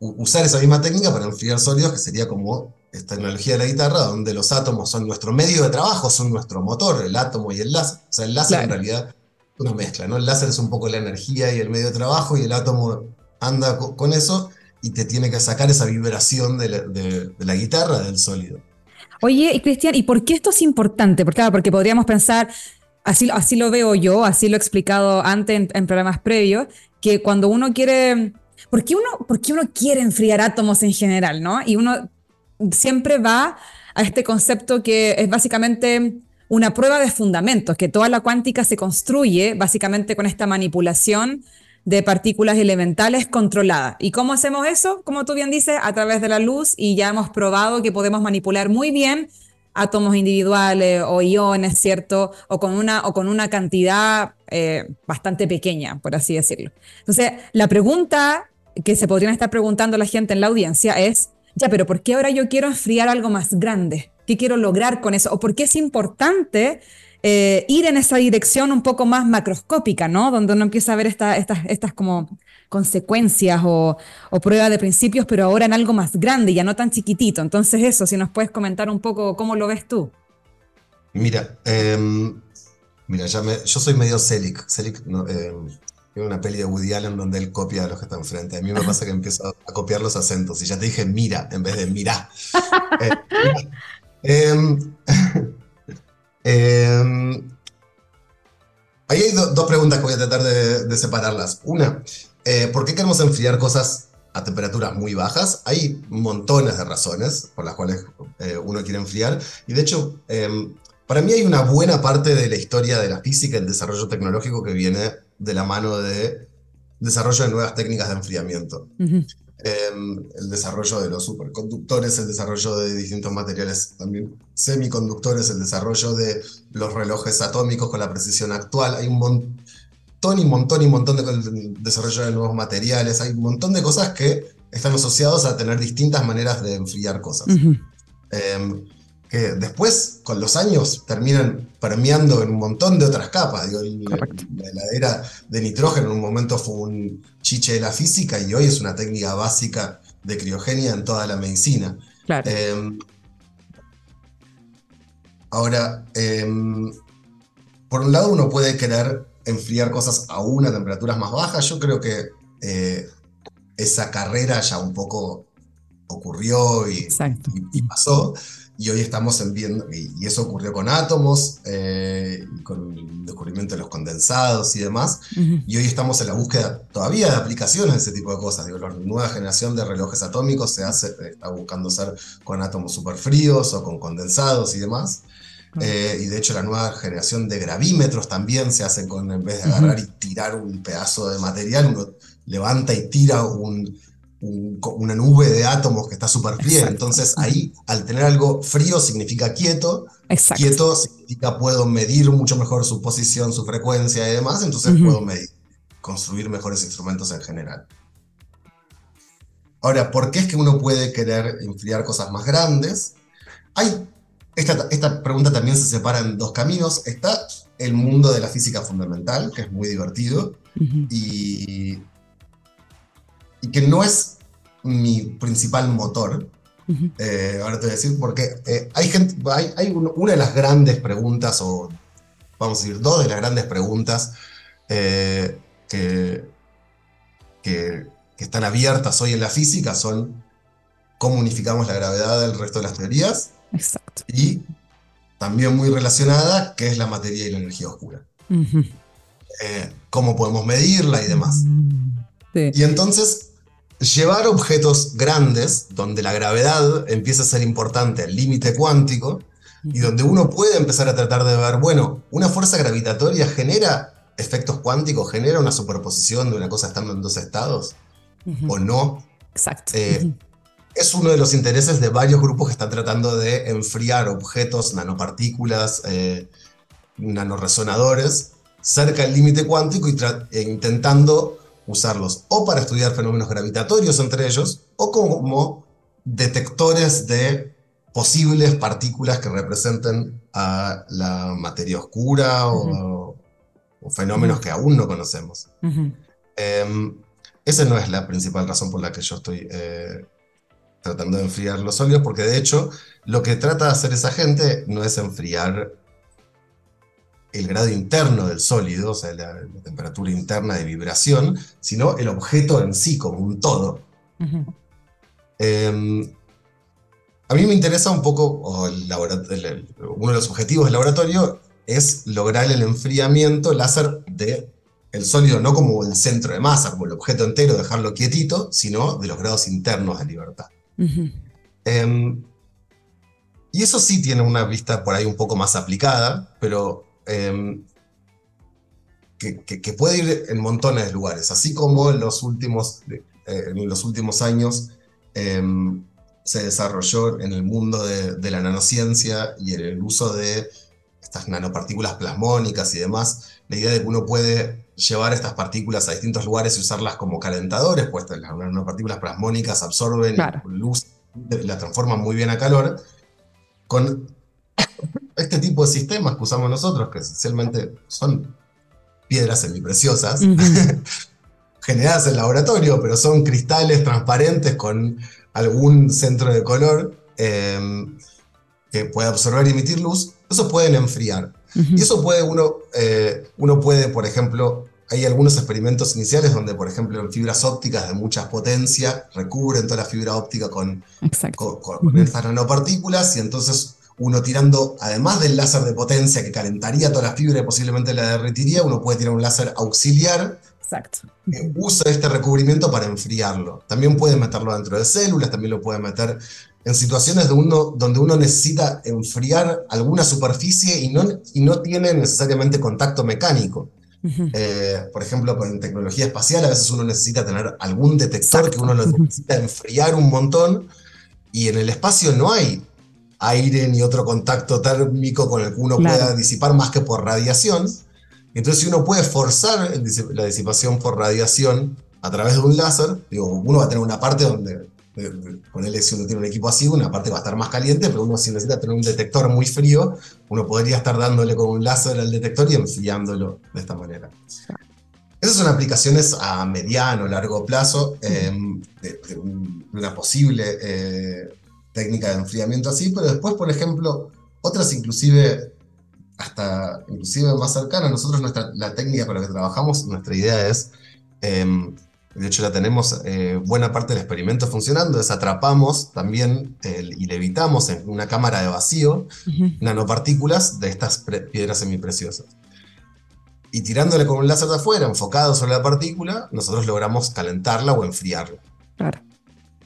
[0.01, 4.01] usar esa misma técnica para enfriar sólidos, que sería como esta tecnología de la guitarra,
[4.01, 7.71] donde los átomos son nuestro medio de trabajo, son nuestro motor, el átomo y el
[7.71, 8.01] láser.
[8.01, 9.15] O sea, el láser en realidad
[9.59, 10.16] una mezcla, ¿no?
[10.16, 13.05] El láser es un poco la energía y el medio de trabajo, y el átomo
[13.40, 14.51] anda con eso
[14.83, 18.61] y te tiene que sacar esa vibración de la, guitarra del sólido.
[19.23, 21.25] Oye, y Cristian, ¿y por qué esto es importante?
[21.25, 22.49] Porque, porque podríamos pensar,
[23.05, 26.66] así, así lo veo yo, así lo he explicado antes en, en programas previos,
[27.01, 28.35] que cuando uno quiere
[28.71, 31.61] ¿Por qué, uno, ¿Por qué uno quiere enfriar átomos en general, no?
[31.64, 32.11] Y uno
[32.73, 33.57] siempre va
[33.95, 36.14] a este concepto que es básicamente
[36.49, 41.45] una prueba de fundamentos, que toda la cuántica se construye básicamente con esta manipulación
[41.85, 43.97] de partículas elementales controlada.
[44.01, 45.03] ¿Y cómo hacemos eso?
[45.05, 48.21] Como tú bien dices, a través de la luz y ya hemos probado que podemos
[48.21, 49.29] manipular muy bien
[49.77, 52.33] átomos individuales o iones, ¿cierto?
[52.49, 56.73] O con una, o con una cantidad eh, bastante pequeña, por así decirlo.
[57.01, 58.49] Entonces, la pregunta
[58.85, 62.15] que se podrían estar preguntando la gente en la audiencia es, ya, pero ¿por qué
[62.15, 64.11] ahora yo quiero enfriar algo más grande?
[64.27, 65.33] ¿Qué quiero lograr con eso?
[65.33, 66.81] ¿O por qué es importante
[67.23, 70.31] eh, ir en esa dirección un poco más macroscópica, ¿no?
[70.31, 73.97] Donde uno empieza a ver estas, estas como consecuencias o,
[74.31, 77.41] o pruebas de principios, pero ahora en algo más grande, ya no tan chiquitito.
[77.41, 80.11] Entonces eso, si nos puedes comentar un poco cómo lo ves tú.
[81.15, 82.41] Mira, em,
[83.07, 84.69] mira, ya yo soy medio Celic.
[84.69, 85.69] Celic no, em,
[86.15, 88.57] una peli de Woody Allen donde él copia a los que están frente.
[88.57, 91.49] A mí me pasa que empiezo a copiar los acentos y ya te dije mira
[91.53, 92.31] en vez de mira.
[94.29, 94.93] Em,
[96.43, 97.49] em,
[99.07, 101.61] ahí hay dos preguntas que voy a tratar de, separarlas.
[101.62, 102.03] Una,
[102.45, 105.62] eh, ¿por qué queremos enfriar cosas a temperaturas muy bajas?
[105.65, 108.05] Hay montones de razones por las cuales
[108.41, 109.39] eh, uno quiere enfriar.
[109.69, 110.75] Y de hecho, em,
[111.07, 114.65] para mí hay una buena parte de la historia de la física el desarrollo tecnológico
[114.65, 116.49] que viene de la mano de
[116.99, 118.89] desarrollo de nuevas técnicas de enfriamiento.
[119.59, 126.14] Em, el desarrollo de los superconductores, el desarrollo de distintos materiales también semiconductores, el desarrollo
[126.14, 126.42] de
[126.73, 128.97] los relojes atómicos con la precisión actual.
[128.97, 133.21] Hay un montón y montón y montón de desarrollo de nuevos materiales.
[133.21, 137.49] Hay un montón de cosas que están asociados a tener distintas maneras de enfriar cosas
[139.29, 143.71] que después, con los años, terminan permeando en un montón de otras capas.
[143.73, 148.65] la, heladera de nitrógeno en un momento fue un chiche de la física y hoy
[148.65, 151.97] es una técnica básica de criogenia en toda la medicina.
[152.29, 152.99] Em,
[155.51, 156.93] ahora, em,
[157.89, 161.69] por un lado uno puede querer enfriar cosas aún a temperaturas más bajas.
[161.69, 162.31] Yo creo que
[162.62, 163.09] eh,
[163.77, 165.47] esa carrera ya un poco
[166.09, 167.09] ocurrió y,
[167.73, 168.35] y pasó
[168.79, 173.81] y hoy estamos en viendo, y, eso ocurrió con átomos, eh, con el descubrimiento de
[173.81, 178.12] los condensados y demás, y hoy estamos en la búsqueda todavía de aplicaciones de ese
[178.12, 178.67] tipo de cosas.
[178.67, 183.17] Digo, la nueva generación de relojes atómicos se hace, está buscando ser con átomos súper
[183.17, 185.23] fríos o con condensados y demás.
[185.81, 189.62] Eh, y de hecho la nueva generación de gravímetros también se hacen con, en vez
[189.62, 192.09] de agarrar y tirar un pedazo de material, uno
[192.47, 193.99] levanta y tira un,
[194.40, 196.87] una nube de átomos que está súper fría.
[196.88, 200.07] Entonces ahí, al tener algo frío, significa quieto.
[200.57, 204.62] Quieto significa puedo medir mucho mejor su posición, su frecuencia y demás.
[204.62, 205.49] Entonces puedo medir,
[206.01, 207.87] construir mejores instrumentos en general.
[209.81, 213.14] Ahora, ¿por qué es que uno puede querer enfriar cosas más grandes?
[213.75, 214.09] Hay,
[214.57, 217.07] esta, esta pregunta también se separa en dos caminos.
[217.07, 217.46] Está
[217.79, 221.99] el mundo de la física fundamental, que es muy divertido, y
[223.66, 224.37] y que no es
[224.83, 226.48] mi principal motor.
[227.18, 230.55] Eh, ahora te voy a decir, porque eh, hay, gente, hay, hay una de las
[230.55, 231.88] grandes preguntas, o
[232.61, 234.35] vamos a decir, dos de las grandes preguntas
[234.88, 236.44] eh, que,
[237.62, 238.07] que,
[238.38, 240.44] están abiertas hoy en la física son
[241.16, 243.50] cómo unificamos la gravedad del resto de las teorías.
[243.72, 244.22] Exacto.
[244.29, 244.62] Y
[245.38, 248.22] también muy relacionada, qué es la materia y la energía oscura.
[250.11, 251.64] cómo podemos medirla y demás.
[252.55, 253.46] Y entonces,
[253.99, 259.41] llevar objetos grandes, donde la gravedad empieza a ser importante, el límite cuántico,
[259.85, 264.81] y donde uno puede empezar a tratar de ver, bueno, una fuerza gravitatoria genera efectos
[264.81, 267.95] cuánticos, genera una superposición de una cosa estando en dos estados,
[268.69, 269.25] o no.
[269.55, 269.93] Exacto.
[269.95, 270.33] Eh,
[270.95, 276.03] es uno de los intereses de varios grupos que están tratando de enfriar objetos, nanopartículas,
[276.07, 276.49] eh,
[277.19, 280.17] nanoresonadores, cerca del límite cuántico y
[280.51, 285.87] e intentando usarlos o para estudiar fenómenos gravitatorios entre ellos o como
[286.25, 287.75] detectores de
[288.12, 293.37] posibles partículas que representen a la materia oscura o,
[294.11, 295.68] fenómenos que aún no conocemos.
[296.57, 297.16] Em,
[297.64, 300.25] esa no es la principal razón por la que yo estoy eh,
[301.03, 302.90] tratando de enfriar los sólidos, porque de hecho
[303.25, 305.92] lo que trata de hacer esa gente no es enfriar
[307.59, 312.83] el grado interno del sólido, o sea, la, temperatura interna de vibración, sino el objeto
[312.83, 314.01] en sí como un todo.
[315.59, 316.33] Em,
[317.49, 322.83] a mí me interesa un poco, uno de los objetivos del laboratorio es lograr el
[322.83, 324.71] enfriamiento láser de
[325.12, 329.16] el sólido, no como el centro de masa, como el objeto entero, dejarlo quietito, sino
[329.16, 330.66] de los grados internos de libertad.
[331.85, 332.42] Em,
[333.73, 337.85] y eso sí tiene una vista por ahí un poco más aplicada, pero Em,
[339.39, 344.05] que, puede ir en montones de lugares, así como en los últimos, eh, en los
[344.05, 344.91] últimos años
[345.35, 346.05] em,
[346.43, 350.69] se desarrolló en el mundo de, la nanociencia y en el uso de
[351.21, 356.12] estas nanopartículas plasmónicas y demás, la idea de que uno puede llevar estas partículas a
[356.12, 361.07] distintos lugares y usarlas como calentadores, pues las nanopartículas plasmónicas absorben luz,
[361.51, 363.03] la transforman muy bien a calor,
[363.87, 364.29] con
[365.37, 368.55] este tipo de sistemas que usamos nosotros, que esencialmente son
[369.29, 370.40] piedras semipreciosas,
[371.81, 375.18] generadas en laboratorio, pero son cristales transparentes con
[375.53, 378.18] algún centro de color em,
[378.90, 381.53] que puede absorber y emitir luz, esos pueden enfriar.
[381.75, 386.88] Y eso puede uno, eh, uno puede, por ejemplo, hay algunos experimentos iniciales donde, por
[386.88, 391.05] ejemplo, en fibras ópticas de mucha potencia recubren toda la fibra óptica con,
[391.55, 397.31] con, estas nanopartículas y entonces uno tirando, además del láser de potencia que calentaría toda
[397.31, 401.29] la fibra y posiblemente la derretiría, uno puede tirar un láser auxiliar Exacto.
[401.50, 403.83] que usa este recubrimiento para enfriarlo.
[403.87, 406.38] También puede meterlo dentro de células, también lo puede meter
[406.85, 412.14] en situaciones de uno, donde uno necesita enfriar alguna superficie y no, y no tiene
[412.14, 413.90] necesariamente contacto mecánico.
[414.52, 418.94] Eh, por ejemplo, con tecnología espacial, a veces uno necesita tener algún detector que uno
[418.94, 420.88] lo necesita enfriar un montón,
[421.52, 422.86] y en el espacio no hay
[423.38, 427.87] aire ni otro contacto térmico con el que uno pueda disipar más que por radiación.
[428.55, 429.92] Entonces, si uno puede forzar
[430.33, 434.18] la disipación por radiación a través de un láser, digo, uno va a tener una
[434.18, 434.88] parte donde,
[435.70, 438.09] con él si uno tiene un equipo así, una parte va a estar más caliente,
[438.09, 440.16] pero uno si necesita tener un detector muy frío,
[440.49, 444.31] uno podría estar dándole con un láser al detector y enfriándolo de esta manera.
[445.40, 449.20] Esas son aplicaciones a mediano, largo plazo em, de,
[449.92, 451.49] una posible eh,
[451.97, 454.31] técnica de enfriamiento así, pero después, por ejemplo,
[454.61, 455.73] otras inclusive
[456.37, 460.91] hasta inclusive más cercanas, nosotros nuestra, la técnica con la que trabajamos, nuestra idea es,
[461.41, 461.97] em,
[462.35, 467.89] de hecho la tenemos eh, buena parte del experimento funcionando, es atrapamos también y levitamos
[467.89, 469.27] en una cámara de vacío
[469.81, 472.45] nanopartículas de estas piedras semipreciosas
[473.73, 478.05] y tirándole con un láser de afuera, enfocado sobre la partícula, nosotros logramos calentarla o
[478.05, 478.61] enfriarla.
[478.97, 479.26] Claro.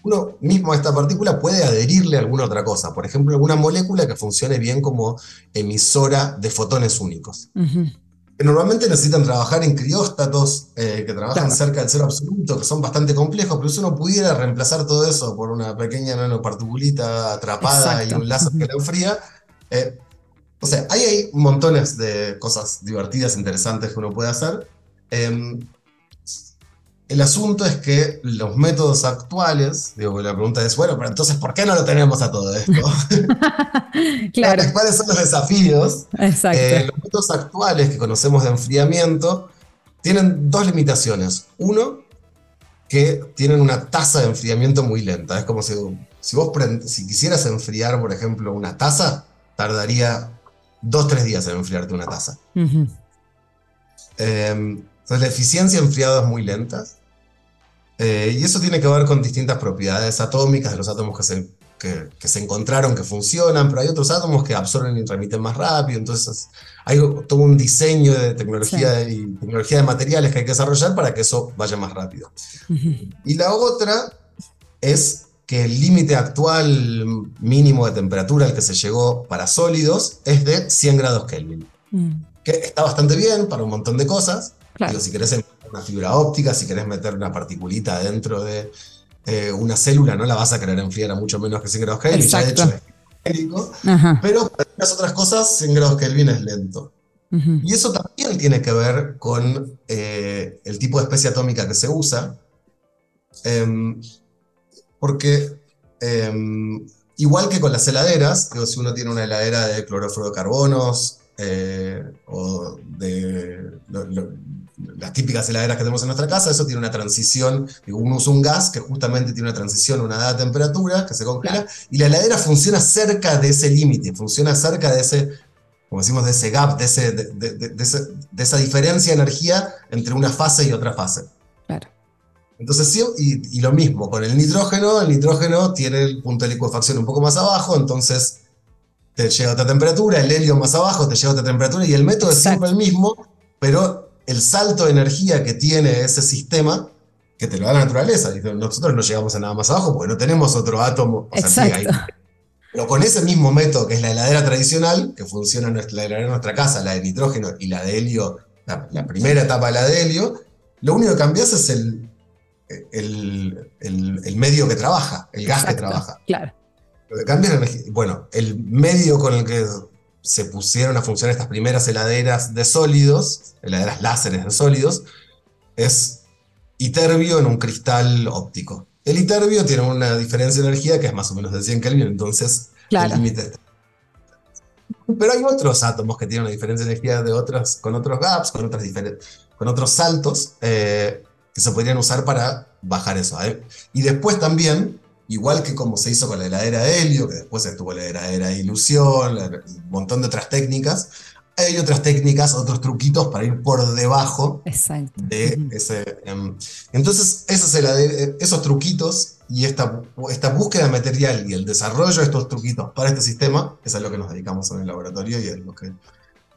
[0.03, 4.07] Uno mismo a esta partícula puede adherirle a alguna otra cosa, por ejemplo, alguna molécula
[4.07, 5.21] que funcione bien como
[5.53, 7.51] emisora de fotones únicos.
[7.55, 12.81] que normalmente necesitan trabajar en crióstatos eh, que trabajan cerca del cero absoluto, que son
[12.81, 18.15] bastante complejos, pero si uno pudiera reemplazar todo eso por una pequeña nanoparticulita atrapada y
[18.15, 19.19] un láser que la enfría,
[19.69, 19.99] eh,
[20.59, 24.67] o sea, hay, hay montones de cosas divertidas, interesantes que uno puede hacer.
[25.11, 25.61] Em,
[27.11, 31.55] el asunto es que los métodos actuales, digo, la pregunta es, bueno, pero entonces, ¿por
[31.55, 32.73] qué no lo tenemos a todo esto?
[34.33, 34.63] claro.
[34.73, 36.07] ¿Cuáles son los desafíos?
[36.17, 36.61] Exacto.
[36.61, 39.51] Eh, los métodos actuales que conocemos de enfriamiento
[40.03, 41.47] tienen dos limitaciones.
[41.59, 41.99] Uno,
[42.89, 45.37] que tienen una tasa de enfriamiento muy lenta.
[45.37, 45.75] Es como si,
[46.21, 46.53] si vos
[46.87, 49.25] si quisieras enfriar, por ejemplo, una taza,
[49.57, 50.31] tardaría
[50.81, 52.39] dos, tres días en enfriarte una taza.
[52.55, 52.79] Em,
[54.17, 56.85] entonces la eficiencia enfriada es muy lenta.
[58.03, 61.51] Eh, y eso tiene que ver con distintas propiedades atómicas de los átomos que se,
[61.79, 65.99] que, se encontraron que funcionan, pero hay otros átomos que absorben y remiten más rápido.
[65.99, 66.49] Entonces
[66.87, 71.13] hay todo un diseño de tecnología y tecnología de materiales que hay que desarrollar para
[71.13, 72.33] que eso vaya más rápido.
[73.27, 74.11] Y la otra
[74.81, 77.05] es que el límite actual
[77.39, 81.69] mínimo de temperatura al que se llegó para sólidos es de 100 grados Kelvin.
[81.91, 82.13] Mm.
[82.45, 84.55] Que está bastante bien para un montón de cosas.
[84.73, 84.99] Claro.
[84.99, 85.35] si querés
[85.71, 88.71] una fibra óptica, si querés meter una particulita dentro de
[89.27, 92.03] eh, una célula, no la vas a querer enfriar a mucho menos que 100 grados
[92.03, 92.29] Kelvin.
[92.29, 92.83] Ya de hecho es
[93.25, 93.73] genérico.
[94.23, 96.93] Pero para las otras cosas, 100 grados Kelvin es lento.
[97.33, 101.89] Y eso también tiene que ver con eh, el tipo de especie atómica que se
[101.89, 102.37] usa.
[103.45, 104.01] Em,
[104.99, 105.57] porque
[106.01, 106.85] em,
[107.19, 113.79] igual que con las heladeras, si uno tiene una heladera de clorofluorocarbonos eh, o de
[114.97, 118.43] las típicas heladeras que tenemos en nuestra casa, eso tiene una transición, uno usa un
[118.43, 122.39] gas que justamente tiene una transición, una dada temperatura que se congela, y la heladera
[122.39, 125.31] funciona cerca de ese límite, funciona cerca de ese,
[125.89, 130.69] como decimos, de ese gap, de, ese, de esa diferencia de energía entre una fase
[130.69, 131.25] y otra fase.
[131.67, 131.89] Claro.
[132.61, 136.99] Entonces, sí, y, lo mismo, con el nitrógeno, el nitrógeno tiene el punto de licuefacción
[136.99, 138.41] un poco más abajo, entonces
[139.15, 141.95] te llega a otra temperatura, el helio más abajo te llega a otra temperatura, y
[141.95, 143.17] el método es siempre el mismo,
[143.59, 146.89] pero el salto de energía que tiene ese sistema,
[147.37, 150.17] que te lo da la naturaleza, nosotros no llegamos a nada más abajo porque no
[150.17, 151.29] tenemos otro átomo.
[151.33, 151.91] Exacto.
[152.73, 156.05] pero con ese mismo método, que es la heladera tradicional, que funciona en nuestra, la
[156.05, 159.67] heladera de nuestra casa, la de nitrógeno y la de helio, la, la primera etapa
[159.67, 160.41] de la de helio,
[160.83, 162.09] lo único que cambias es el,
[163.81, 166.19] el, medio que trabaja, el gas que trabaja.
[166.25, 166.53] Claro.
[167.91, 169.67] bueno, el medio con el que
[170.23, 175.05] se pusieron a funcionar estas primeras heladeras de sólidos, heladeras láseres de sólidos,
[175.77, 176.23] es
[176.79, 178.87] iterbio en un cristal óptico.
[179.05, 182.07] El iterbio tiene una diferencia de energía que es más o menos de 100 Kelvin,
[182.07, 183.53] entonces el límite
[185.19, 188.53] Pero hay otros átomos que tienen una diferencia de energía de otros, con otros gaps,
[188.53, 188.85] con, otras
[189.57, 190.55] con otros saltos.
[190.61, 193.41] Eh, que se podrían usar para bajar eso.
[193.43, 193.63] ¿eh?
[193.93, 195.00] Y después también,
[195.31, 198.49] igual que como se hizo con la heladera de helio, que después estuvo la heladera
[198.49, 201.09] de ilusión, un montón de otras técnicas,
[201.57, 204.63] hay otras técnicas, otros truquitos para ir por debajo
[205.17, 206.21] de ese...
[206.25, 206.57] Em,
[206.93, 207.73] entonces, esos,
[208.41, 213.11] esos truquitos y esta, esta búsqueda de material y el desarrollo de estos truquitos para
[213.11, 215.93] este sistema es a lo que nos dedicamos en el laboratorio y es lo que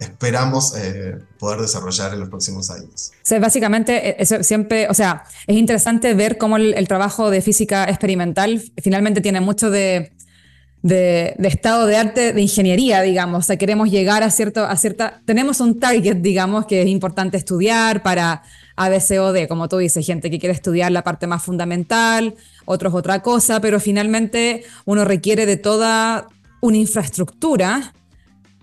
[0.03, 3.11] esperamos eh, poder desarrollar en los próximos años.
[3.29, 7.85] O básicamente, eh, eso siempre, o sea, es interesante ver cómo el, trabajo de física
[7.85, 10.11] experimental finalmente tiene mucho de,
[10.81, 13.39] de, estado de arte de ingeniería, digamos.
[13.39, 15.21] O sea, queremos llegar a, cierto, a cierta...
[15.25, 18.43] Tenemos un target, digamos, que es importante estudiar para
[18.75, 22.35] ABCOD, como tú dices, gente que quiere estudiar la parte más fundamental,
[22.65, 26.27] otros otra cosa, pero finalmente uno requiere de toda
[26.61, 27.93] una infraestructura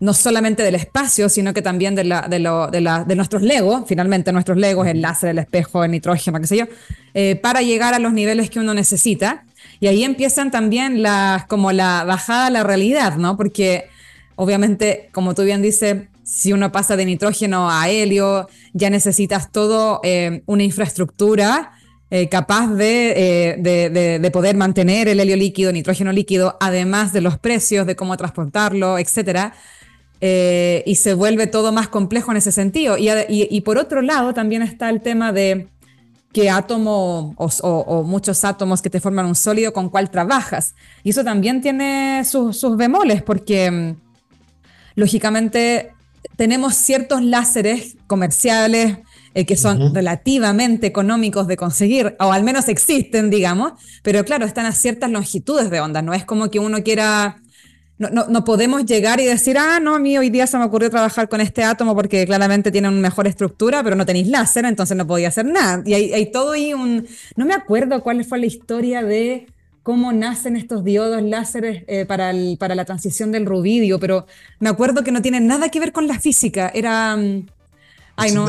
[0.00, 3.42] no solamente del espacio, sino que también de, la, de, lo, de, la, de nuestros
[3.42, 6.64] legos, finalmente nuestros legos, el láser, el espejo, el nitrógeno, qué sé yo,
[7.12, 9.44] eh, para llegar a los niveles que uno necesita.
[9.78, 13.36] Y ahí empiezan también las, como la bajada a la realidad, ¿no?
[13.36, 13.88] Porque
[14.36, 20.00] obviamente, como tú bien dices, si uno pasa de nitrógeno a helio, ya necesitas todo
[20.02, 21.72] eh, una infraestructura
[22.10, 27.38] eh, capaz de, de, de, poder mantener el helio líquido, nitrógeno líquido, además de los
[27.38, 29.54] precios, de cómo transportarlo, etcétera.
[30.20, 32.98] Y se vuelve todo más complejo en ese sentido.
[32.98, 35.68] Y, y, y, por otro lado, también está el tema de
[36.32, 40.74] qué átomo o, muchos átomos que te forman un sólido con cuál trabajas.
[41.02, 43.96] Y eso también tiene sus, bemoles, porque mm,
[44.94, 45.92] lógicamente
[46.36, 48.98] tenemos ciertos láseres comerciales
[49.34, 54.66] eh, que son relativamente económicos de conseguir, o al menos existen, digamos, pero claro, están
[54.66, 56.02] a ciertas longitudes de onda.
[56.02, 57.40] No es como que uno quiera
[58.00, 60.88] no, no, podemos llegar y decir, ah, no, a mí hoy día se me ocurrió
[60.88, 64.96] trabajar con este átomo porque claramente tiene una mejor estructura, pero no tenéis láser, entonces
[64.96, 65.82] no podía hacer nada.
[65.84, 67.06] Y hay, todo ahí un...
[67.36, 69.48] No me acuerdo cuál fue la historia de
[69.82, 74.26] cómo nacen estos diodos láseres eh, para, para la transición del rubidio, pero
[74.60, 76.70] me acuerdo que no tiene nada que ver con la física.
[76.74, 77.14] Era...
[77.18, 77.48] Mm,
[78.16, 78.46] ay, no,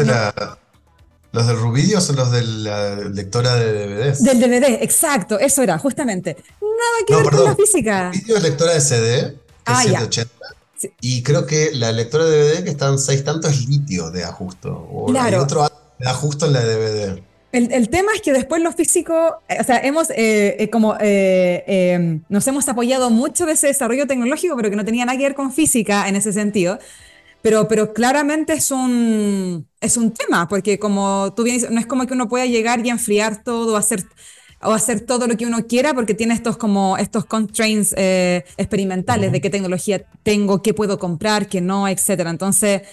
[1.32, 4.22] ¿Los del rubidio son los de la lectora de DVDs?
[4.22, 6.36] Del DVD, exacto, eso era, justamente.
[6.62, 8.12] Nada que ver con la física.
[8.12, 10.32] Rubidio es lectora de CD, que es 180.
[10.44, 10.56] Ah,
[11.00, 14.88] y creo que la lectora de DVD que están seis tantos es litio de ajusto.
[14.92, 15.28] O claro.
[15.28, 17.22] hay otro de ajusto en la DVD.
[17.52, 20.96] El, el, tema es que después los físicos, eh, o sea, hemos eh, eh, como
[22.30, 25.36] nos hemos apoyado mucho de ese desarrollo tecnológico, pero que no tenía nada que ver
[25.36, 26.80] con física en ese sentido.
[27.42, 31.88] Pero, pero claramente es un, es un tema, porque como tú bien dices, no es
[31.88, 34.06] como que uno pueda llegar y enfriar todo, hacer
[34.64, 39.32] o hacer todo lo que uno quiera porque tiene estos como estos constraints eh, experimentales
[39.32, 42.30] de qué tecnología tengo, qué puedo comprar, qué no, etcétera.
[42.30, 42.84] Entonces,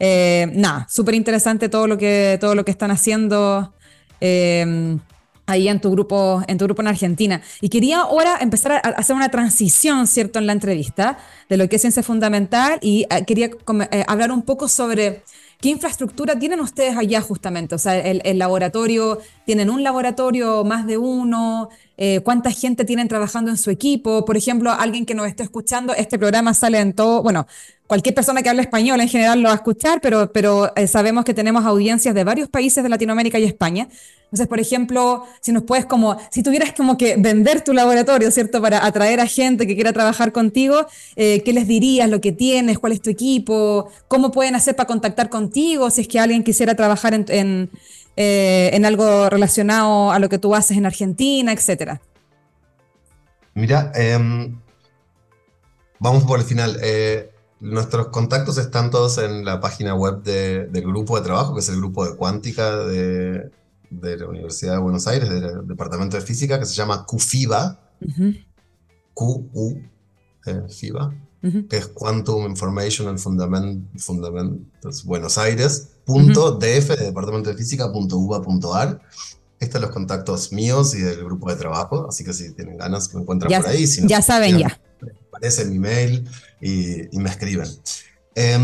[0.00, 3.72] eh, nada, súper interesante todo lo que todo lo que están haciendo
[4.20, 4.96] eh,
[5.52, 7.42] ahí en tu grupo en tu grupo en Argentina.
[7.60, 11.76] Y quería ahora empezar a hacer una transición, cierto, en la entrevista de lo que
[11.76, 13.50] es ciencia fundamental y quería
[14.06, 15.22] hablar un poco sobre
[15.62, 17.76] ¿Qué infraestructura tienen ustedes allá justamente?
[17.76, 21.68] O sea, el, laboratorio, ¿tienen un laboratorio, más de uno?
[21.96, 24.24] Eh, ¿Cuánta gente tienen trabajando en su equipo?
[24.24, 27.46] Por ejemplo, alguien que nos esté escuchando, este programa sale en todo, bueno,
[27.92, 31.26] cualquier persona que hable español en general lo va a escuchar, pero, pero eh, sabemos
[31.26, 33.86] que tenemos audiencias de varios países de Latinoamérica y España.
[34.24, 38.62] Entonces, por ejemplo, si nos puedes como, si tuvieras como que vender tu laboratorio, ¿cierto?
[38.62, 40.86] Para atraer a gente que quiera trabajar contigo,
[41.16, 42.08] eh, ¿qué les dirías?
[42.08, 42.78] ¿Lo que tienes?
[42.78, 43.90] ¿Cuál es tu equipo?
[44.08, 47.70] ¿Cómo pueden hacer para contactar contigo si es que alguien quisiera trabajar en, en,
[48.16, 52.00] eh, en algo relacionado a lo que tú haces en Argentina, etcétera?
[53.52, 54.58] Mira, em,
[55.98, 56.78] vamos por el final.
[56.82, 57.31] Eh,
[57.62, 61.76] nuestros contactos están todos en la página web del grupo de trabajo, que es el
[61.76, 63.50] grupo de cuántica de,
[63.88, 67.78] de la Universidad de Buenos Aires, del Departamento de Física, que se llama QFIBA,
[69.14, 69.80] Q-U,
[70.46, 71.14] eh, FIBA,
[71.70, 78.18] que es Quantum Information and Fundamentals Buenos Aires, punto DF de Departamento de Física, punto
[78.18, 78.42] UBA,
[79.60, 83.14] Estos son los contactos míos y del grupo de trabajo, así que si tienen ganas
[83.14, 83.86] me encuentran por ahí.
[84.08, 84.80] ya saben, ya.
[85.42, 86.28] Aparece mi mail
[86.60, 87.68] y, y me escriben.
[88.34, 88.58] Eh,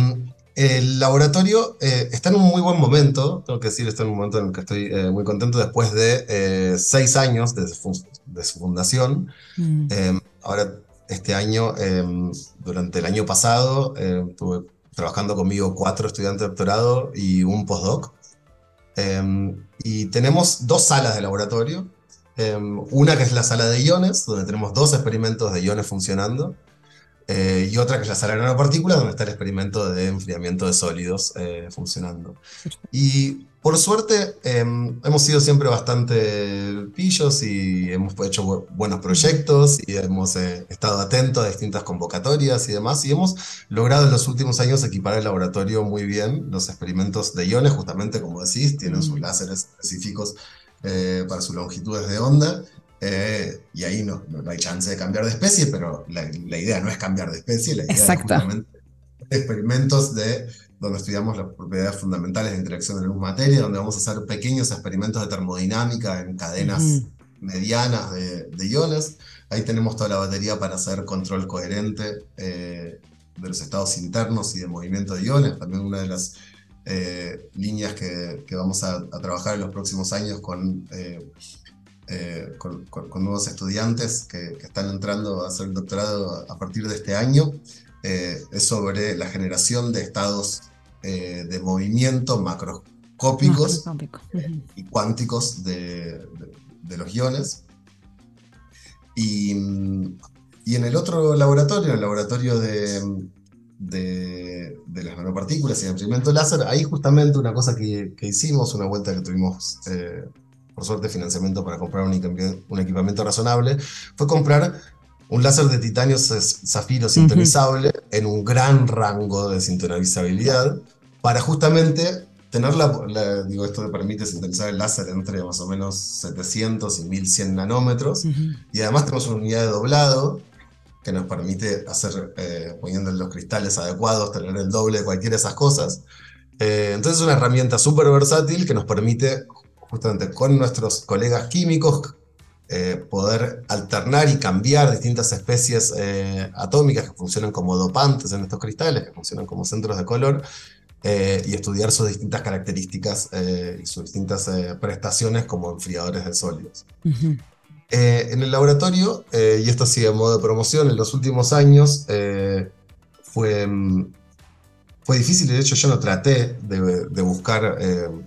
[0.58, 4.16] el laboratorio eh, está en un muy buen momento, tengo que decir, está en un
[4.16, 8.58] momento en el que estoy eh, muy contento después de eh, seis años de su,
[8.58, 9.28] fundación.
[9.56, 9.86] Mm.
[9.92, 10.74] Em, ahora,
[11.08, 14.66] este año, em, durante el año pasado, estuve
[14.96, 18.12] trabajando conmigo cuatro estudiantes de doctorado y un postdoc.
[19.84, 21.86] y tenemos dos salas de laboratorio.
[22.90, 26.56] una que es la sala de iones, donde tenemos dos experimentos de iones funcionando.
[27.30, 31.34] Eh, y otra que sala de nanopartículas, donde está el experimento de enfriamiento de sólidos
[31.36, 32.34] eh, funcionando.
[32.90, 39.98] Y por suerte em, hemos sido siempre bastante pillos y hemos hecho buenos proyectos y
[39.98, 43.04] hemos eh, estado atentos a distintas convocatorias y demás.
[43.04, 43.34] Y hemos
[43.68, 46.48] logrado en los últimos años equipar el laboratorio muy bien.
[46.50, 50.34] Los experimentos de iones, justamente como decís, tienen sus láseres específicos
[51.28, 52.62] para sus longitudes de onda.
[53.00, 56.80] Eh, y ahí no, no, hay chance de cambiar de especie, pero la, la idea
[56.80, 58.78] no es cambiar de especie, la idea es justamente
[59.30, 60.48] experimentos de
[60.80, 65.20] donde estudiamos las propiedades fundamentales de interacción de luz-materia, donde vamos a hacer pequeños experimentos
[65.22, 67.02] de termodinámica en cadenas
[67.40, 69.18] medianas de, iones.
[69.50, 73.00] Ahí tenemos toda la batería para hacer control coherente de
[73.36, 75.58] los estados internos y de movimiento de iones.
[75.58, 76.34] También una de las
[77.54, 80.88] líneas que, vamos a, trabajar en los próximos años con,
[82.58, 82.86] con,
[83.22, 87.52] nuevos estudiantes que, que, están entrando a hacer el doctorado a partir de este año.
[88.02, 90.62] es sobre la generación de estados
[91.02, 92.82] de movimiento macro
[93.18, 93.84] cópicos
[94.76, 96.26] y cuánticos de,
[96.96, 97.64] los iones.
[99.14, 103.28] Y, en el otro laboratorio, en el laboratorio de,
[103.78, 109.14] de, las nanopartículas y el experimento láser, ahí justamente una cosa que, hicimos, una vuelta
[109.14, 110.24] que tuvimos, eh,
[110.78, 113.76] por suerte, financiamiento para comprar un, un, equipamiento razonable,
[114.14, 114.80] fue comprar
[115.28, 120.76] un láser de titanio zafiro sintonizable en un gran rango de sintonizabilidad
[121.20, 125.98] para justamente tener la, digo, esto te permite sintetizar el láser entre más o menos
[125.98, 128.24] 700 y 1100 nanómetros.
[128.72, 130.40] Y además tenemos una unidad de doblado
[131.02, 135.40] que nos permite hacer, eh, poniendo los cristales adecuados, tener el doble de cualquiera de
[135.40, 136.02] esas cosas.
[136.60, 139.46] Eh, entonces es una herramienta súper versátil que nos permite,
[139.90, 142.14] justamente con nuestros colegas químicos,
[142.68, 145.94] eh, poder alternar y cambiar distintas especies
[146.54, 150.42] atómicas que funcionan como dopantes en estos cristales, que funcionan como centros de color,
[151.04, 156.34] eh, y estudiar sus distintas características eh, y sus distintas eh, prestaciones como enfriadores de
[156.34, 156.86] sólidos.
[157.90, 162.04] en el laboratorio, y esto sigue en modo de promoción, en los últimos años
[163.22, 164.12] fue, mm,
[165.08, 167.78] fue difícil, de hecho yo no traté de, de buscar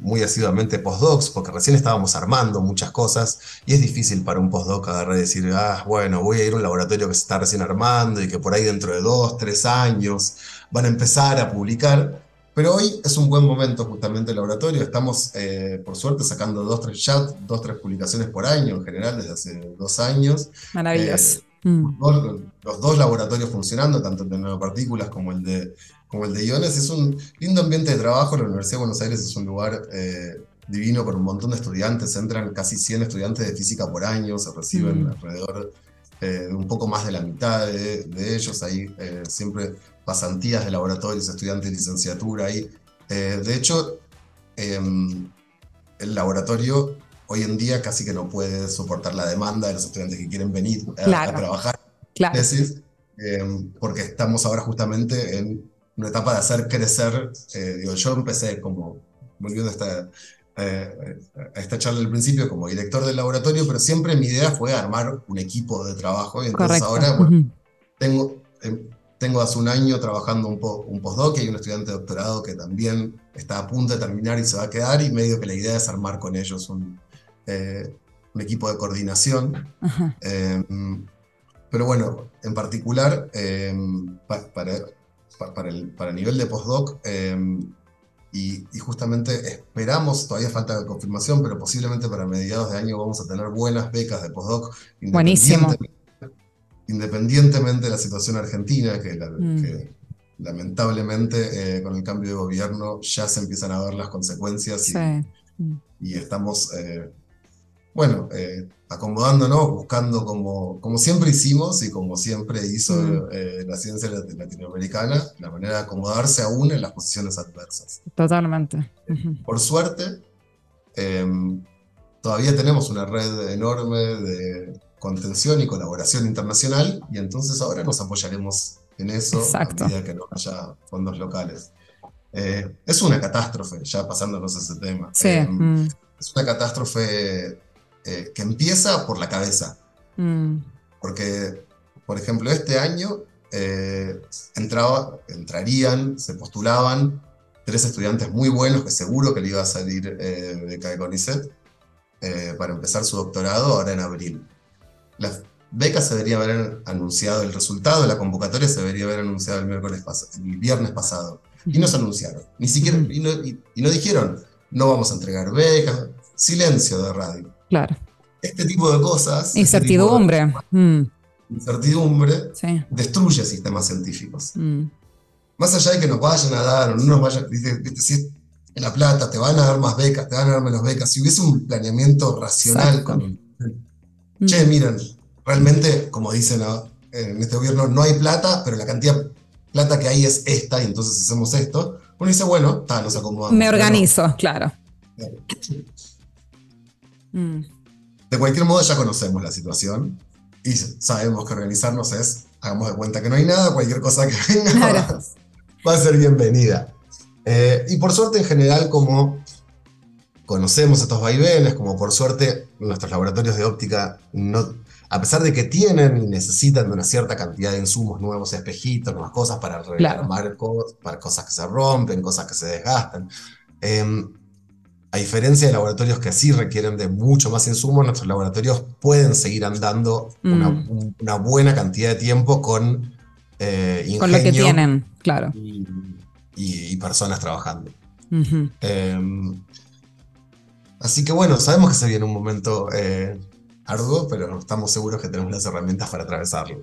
[0.01, 4.87] muy asiduamente postdocs, porque recién estábamos armando muchas cosas, y es difícil para un postdoc
[4.87, 7.61] agarrar y decir, ah, bueno, voy a ir a un laboratorio que se está recién
[7.61, 10.37] armando y que por ahí dentro de dos, tres años
[10.71, 12.19] van a empezar a publicar.
[12.55, 14.81] Pero hoy es un buen momento justamente el laboratorio.
[14.81, 19.17] Estamos, eh, por suerte, sacando dos, tres chats, dos, tres publicaciones por año en general
[19.17, 20.49] desde hace dos años.
[20.73, 21.41] Maravilloso.
[21.63, 21.97] Eh, mm.
[21.99, 25.75] los, dos laboratorios funcionando, tanto el de nanopartículas como el de,
[26.11, 26.77] como el de iones.
[26.77, 28.37] Es un lindo ambiente de trabajo.
[28.37, 32.15] La Universidad de Buenos Aires es un lugar eh, divino con un montón de estudiantes.
[32.15, 34.37] Entran casi 100 estudiantes de física por año.
[34.37, 35.07] Se reciben mm.
[35.07, 35.73] alrededor
[36.19, 38.61] de un poco más de la mitad de, de ellos.
[38.61, 38.93] Ahí
[39.27, 39.73] siempre
[40.05, 42.69] pasantías de laboratorios, estudiantes de licenciatura ahí.
[43.09, 43.99] Eh, de hecho,
[44.55, 45.29] em,
[45.99, 46.97] el laboratorio
[47.27, 50.51] hoy en día casi que no puede soportar la demanda de los estudiantes que quieren
[50.51, 51.79] venir a, trabajar
[52.13, 52.35] claro.
[52.35, 52.81] tesis,
[53.17, 57.31] em, porque estamos ahora justamente en una etapa de hacer crecer.
[57.53, 58.97] Eh, digo, yo empecé como,
[59.39, 60.09] volviendo a esta,
[60.57, 61.19] eh,
[61.55, 65.21] a esta charla al principio, como director del laboratorio, pero siempre mi idea fue armar
[65.27, 66.43] un equipo de trabajo.
[66.43, 67.17] Y entonces ahora,
[67.97, 68.89] tengo em,
[69.21, 72.55] tengo hace un año trabajando un, un postdoc y hay un estudiante de doctorado que
[72.55, 75.53] también está a punto de terminar y se va a quedar y medio que la
[75.53, 76.99] idea es armar con ellos un,
[77.45, 77.95] eh,
[78.33, 79.71] un equipo de coordinación.
[80.21, 81.05] Em,
[81.69, 84.73] pero bueno, en particular, em, para,
[85.53, 87.73] para, el, para, el, nivel de postdoc, em,
[88.33, 93.27] y, y, justamente esperamos, todavía falta confirmación, pero posiblemente para mediados de año vamos a
[93.27, 94.73] tener buenas becas de postdoc.
[95.01, 95.75] Buenísimo
[96.91, 100.43] independientemente de la situación argentina, que, mm.
[100.43, 104.97] lamentablemente eh, con el cambio de gobierno ya se empiezan a ver las consecuencias y,
[105.63, 105.81] mm.
[105.99, 107.11] estamos, eh,
[107.93, 113.29] bueno, eh, acomodándonos, buscando como, como siempre hicimos y como siempre hizo mm.
[113.67, 118.01] la ciencia latinoamericana, la manera de acomodarse aún en las posiciones adversas.
[118.15, 118.91] Totalmente.
[119.45, 120.21] Por suerte,
[120.95, 121.63] em,
[122.21, 128.77] todavía tenemos una red enorme de contención y colaboración internacional, y entonces ahora nos apoyaremos
[128.97, 131.71] en eso a medida que no haya fondos locales.
[132.31, 135.11] Eh, es una catástrofe, ya pasándonos ese tema.
[135.23, 135.87] Eh, mm.
[136.19, 137.59] Es una catástrofe
[138.05, 139.77] eh, que empieza por la cabeza.
[140.17, 140.57] Mm.
[141.01, 141.65] Porque,
[142.05, 143.23] por ejemplo, este año
[144.55, 147.21] entraba, entrarían, se postulaban
[147.65, 151.51] tres estudiantes muy buenos que seguro que le iba a salir de CONICET
[152.57, 154.47] para empezar su doctorado ahora en abril.
[155.17, 155.41] Las
[155.71, 159.65] becas se debería haber anunciado, el resultado de la convocatoria se debería haber anunciado el,
[159.65, 160.03] miércoles
[160.35, 161.41] el viernes pasado.
[161.65, 162.43] Y no se anunciaron.
[162.59, 166.07] Ni siquiera, y no, dijeron, no vamos a entregar becas.
[166.35, 167.53] Silencio de radio.
[167.71, 167.95] Claro.
[168.41, 169.47] Este tipo de cosas.
[169.47, 170.53] Este incertidumbre.
[170.71, 171.03] Mm.
[171.51, 172.51] Incertidumbre
[172.89, 174.51] destruye sistemas científicos.
[174.55, 174.83] Mm.
[175.57, 178.29] Más allá de que nos vayan a dar o no nos vayan, dice, si
[178.75, 181.09] en La Plata te van a dar más becas, te van a dar menos becas.
[181.09, 183.39] Si hubiese un planeamiento racional con
[184.45, 184.97] che, miren,
[185.45, 186.61] realmente, como dicen
[187.13, 189.31] en este gobierno, no hay plata, pero la cantidad de
[189.71, 191.99] plata que hay es esta, y entonces hacemos esto.
[192.19, 193.57] Uno dice, bueno, está, nos acomodamos.
[193.57, 194.73] Me organizo, claro.
[197.33, 197.61] Mm.
[198.29, 200.19] de cualquier modo ya conocemos la situación
[200.63, 204.35] y sabemos que organizarnos es, hagamos de cuenta que no hay nada, cualquier cosa que
[204.53, 205.21] venga
[205.87, 206.93] va, a ser bienvenida.
[207.45, 209.43] Eh, y por suerte en general como
[210.45, 214.75] conocemos estos vaivenes, como por suerte nuestros laboratorios de óptica no,
[215.09, 219.13] a pesar de que tienen y necesitan de una cierta cantidad de insumos nuevos, espejitos,
[219.13, 220.55] nuevas cosas para reclamar
[221.03, 223.29] para cosas que se rompen, cosas que se desgastan.
[223.81, 224.31] Em,
[225.11, 229.65] a diferencia de laboratorios que sí requieren de mucho más insumos, nuestros laboratorios pueden seguir
[229.65, 231.43] andando una, mm.
[231.43, 233.13] buena cantidad de tiempo con
[233.59, 235.53] eh, Con lo que tienen, claro.
[236.55, 237.91] Y, personas trabajando.
[238.79, 239.61] Em,
[240.99, 243.39] así que bueno, sabemos que se viene un momento eh,
[243.85, 246.81] arduo, pero estamos seguros que tenemos las herramientas para atravesarlo.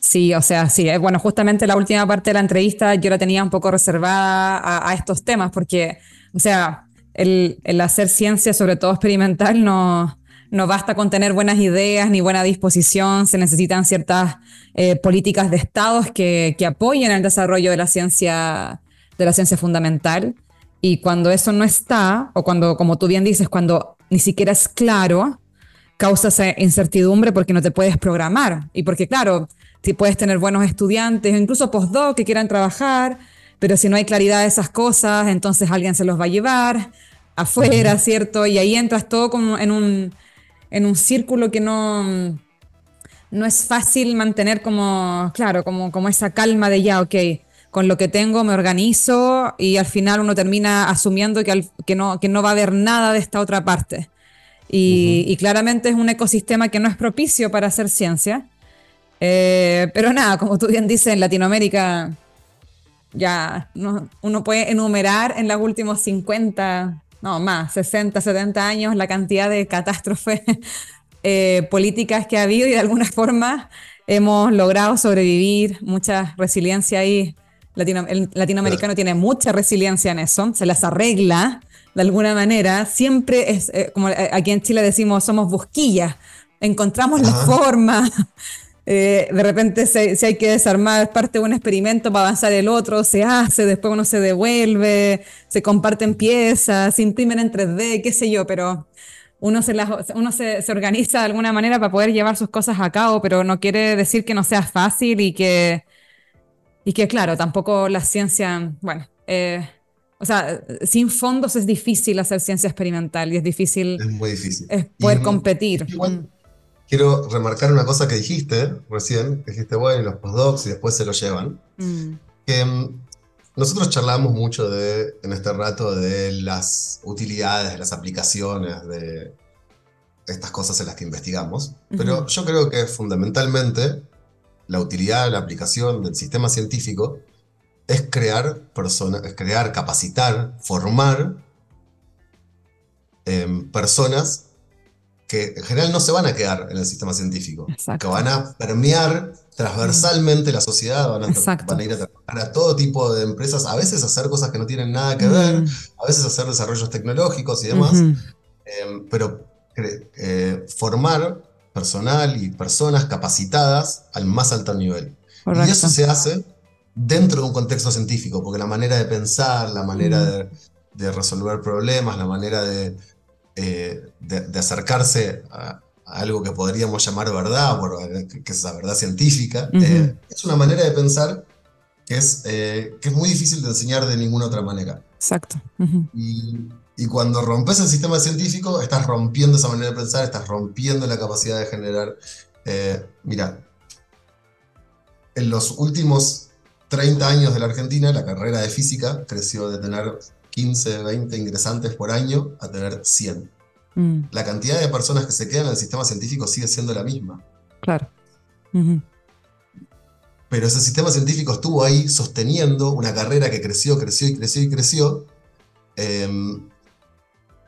[0.00, 0.88] Sí, o sea, sí.
[0.88, 4.88] Eh, bueno, justamente la última parte de la entrevista yo la tenía un poco reservada
[4.88, 5.98] a, estos temas, porque,
[6.34, 6.83] o sea,
[7.14, 10.18] el, hacer ciencia, sobre todo experimental, no,
[10.50, 14.36] no basta con tener buenas ideas ni buena disposición, se necesitan ciertas
[14.74, 18.80] eh, políticas de estados que, que, apoyen el desarrollo de la ciencia,
[19.16, 20.34] de la ciencia fundamental.
[20.80, 24.68] Y cuando eso no está, o cuando, como tú bien dices, cuando ni siquiera es
[24.68, 25.40] claro,
[25.96, 28.68] causa esa incertidumbre porque no te puedes programar.
[28.72, 29.48] Y porque, claro,
[29.82, 33.18] si puedes tener buenos estudiantes, incluso postdoc que quieran trabajar,
[33.58, 36.90] pero si no hay claridad de esas cosas, entonces alguien se los va a llevar
[37.36, 38.46] afuera, ¿cierto?
[38.46, 40.14] Y ahí entras todo como en un,
[40.70, 42.38] en un círculo que no,
[43.30, 47.14] no es fácil mantener como, claro, como, como esa calma de ya, ok,
[47.70, 52.20] con lo que tengo me organizo y al final uno termina asumiendo que, que, no,
[52.20, 54.08] que no va a haber nada de esta otra parte.
[54.76, 58.46] Y, claramente es un ecosistema que no es propicio para hacer ciencia.
[59.20, 62.12] Eh, pero nada, como tú bien dices, en Latinoamérica
[63.12, 69.48] ya uno puede enumerar en los últimos 50, no más, 60, 70 años la cantidad
[69.48, 70.42] de catástrofes
[71.22, 73.70] eh, políticas que ha habido y de alguna forma
[74.06, 77.34] hemos logrado sobrevivir, mucha resiliencia ahí.
[77.76, 81.62] el latinoamericano tiene mucha resiliencia en eso, se las arregla
[81.94, 86.16] de alguna manera, siempre es, eh, como eh, aquí en Chile decimos, somos busquillas,
[86.60, 88.10] encontramos la forma.
[88.86, 93.02] Eh, de repente si hay que desarmar parte de un experimento para avanzar el otro,
[93.02, 98.30] se hace, después uno se devuelve, se comparten piezas, se imprimen en 3D, qué sé
[98.30, 98.86] yo, pero
[99.40, 99.74] uno, se,
[100.14, 103.42] uno se, se, organiza de alguna manera para poder llevar sus cosas a cabo, pero
[103.42, 105.84] no quiere decir que no sea fácil y que,
[106.84, 109.66] y que claro, tampoco la ciencia, bueno, eh,
[110.18, 114.66] o sea, sin fondos es difícil hacer ciencia experimental y es difícil, es muy difícil.
[114.98, 115.86] poder competir.
[116.88, 121.04] Quiero remarcar una cosa que dijiste recién, que dijiste, bueno, los postdocs y después se
[121.04, 121.60] lo llevan.
[121.76, 122.14] Mm.
[122.46, 123.04] Que mm,
[123.56, 129.34] nosotros charlamos mucho de, en este rato de las utilidades, de las aplicaciones, de
[130.26, 134.02] estas cosas en las que investigamos, pero yo creo que fundamentalmente
[134.66, 137.18] la utilidad, la aplicación del sistema científico
[137.86, 141.36] es crear personas, es crear, capacitar, formar
[143.26, 144.46] em, personas
[145.26, 147.66] que en general no se van a quedar en el sistema científico,
[147.98, 153.12] que van a permear transversalmente la sociedad, van a, ir a trabajar a todo tipo
[153.14, 155.66] de empresas, a veces hacer cosas que no tienen nada que ver, mm.
[156.02, 159.46] a veces hacer desarrollos tecnológicos y demás, em, pero
[159.76, 165.16] eh, formar personal y personas capacitadas al más alto nivel.
[165.46, 166.44] Y eso se hace
[166.94, 172.16] dentro de un contexto científico, porque la manera de pensar, la manera de, resolver problemas,
[172.16, 172.96] la manera de,
[173.56, 177.80] eh, de, acercarse a, algo que podríamos llamar verdad,
[178.44, 181.44] que es la verdad científica, eh, es una manera de pensar
[182.06, 185.02] que es, eh, que es muy difícil de enseñar de ninguna otra manera.
[185.14, 185.60] Exacto.
[186.12, 191.06] y, y cuando rompes el sistema científico, estás rompiendo esa manera de pensar, estás rompiendo
[191.06, 192.16] la capacidad de generar...
[193.22, 193.60] mira,
[195.34, 196.48] en los últimos
[196.88, 200.18] 30 años de la Argentina, la carrera de física creció de tener
[200.54, 203.50] 15, 20 ingresantes por año a tener 100.
[203.96, 204.20] Mm.
[204.30, 207.44] La cantidad de personas que se quedan en el sistema científico sigue siendo la misma.
[207.80, 208.08] Claro.
[210.48, 214.70] Pero ese sistema científico estuvo ahí sosteniendo una carrera que creció, creció y creció y
[214.70, 215.26] creció.
[215.96, 216.68] Em,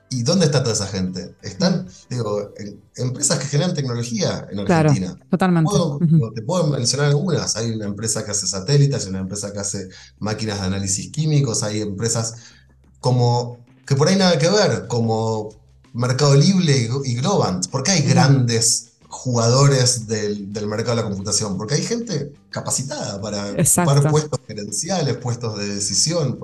[0.08, 1.34] ¿Y dónde está toda esa gente?
[1.42, 5.14] Están, digo, en empresas que generan tecnología en Argentina.
[5.14, 5.72] Claro, totalmente.
[6.36, 7.56] Te puedo mencionar algunas.
[7.56, 9.88] Hay una empresa que hace satélites, hay una empresa que hace
[10.20, 12.36] máquinas de análisis químicos, hay empresas
[13.06, 15.50] como que por ahí nada que ver, como
[15.92, 17.68] Mercado Libre y, Globant.
[17.68, 21.56] ¿Por qué hay grandes jugadores del, mercado de la computación?
[21.56, 26.36] Porque hay gente capacitada para ocupar puestos gerenciales, puestos de decisión.